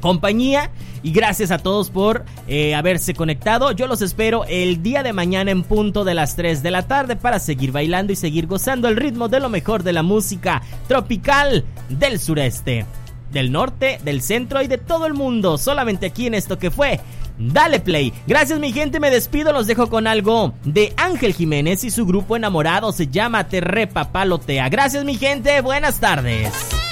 [0.00, 0.70] compañía
[1.02, 3.72] y gracias a todos por eh, haberse conectado.
[3.72, 7.16] Yo los espero el día de mañana en punto de las 3 de la tarde
[7.16, 11.64] para seguir bailando y seguir gozando el ritmo de lo mejor de la música tropical
[11.88, 12.86] del sureste,
[13.32, 15.58] del norte, del centro y de todo el mundo.
[15.58, 17.00] Solamente aquí en esto que fue.
[17.38, 18.12] Dale play.
[18.26, 22.36] Gracias mi gente, me despido, los dejo con algo de Ángel Jiménez y su grupo
[22.36, 24.68] enamorado se llama Terrepa Palotea.
[24.68, 26.87] Gracias mi gente, buenas tardes.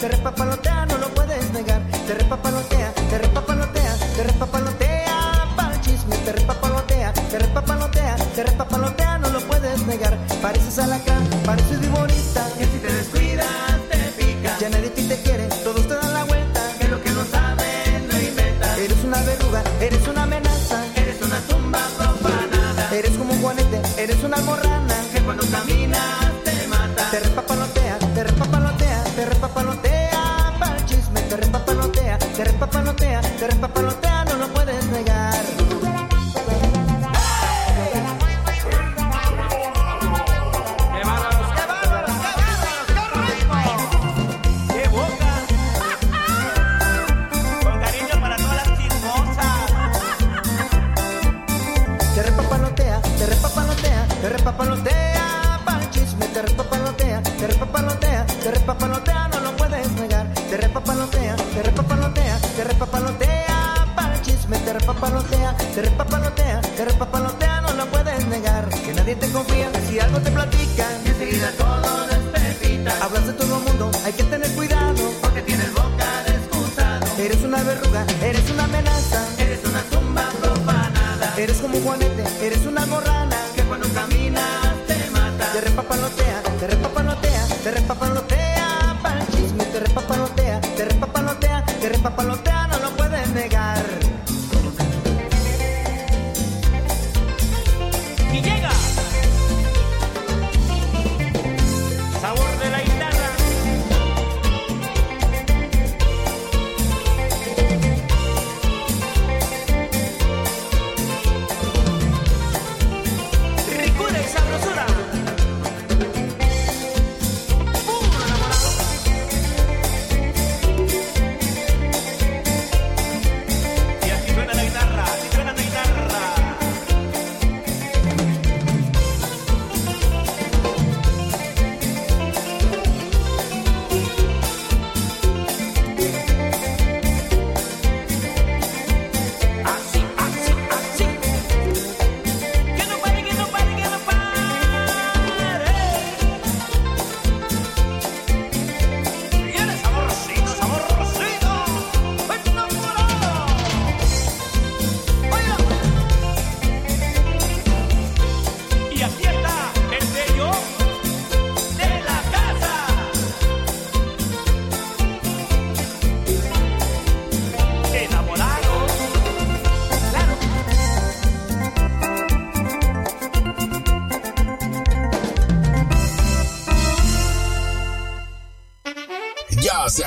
[0.00, 2.92] te repapalotea, no lo puedes negar, te repapalotea,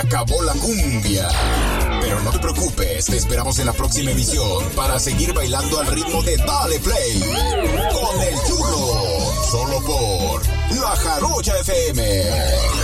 [0.10, 1.30] acabó la cumbia.
[2.02, 6.24] Pero no te preocupes, te esperamos en la próxima emisión para seguir bailando al ritmo
[6.24, 7.22] de Dale Play
[7.94, 10.42] con el Chulo, solo por
[10.82, 12.79] La Jarocha FM.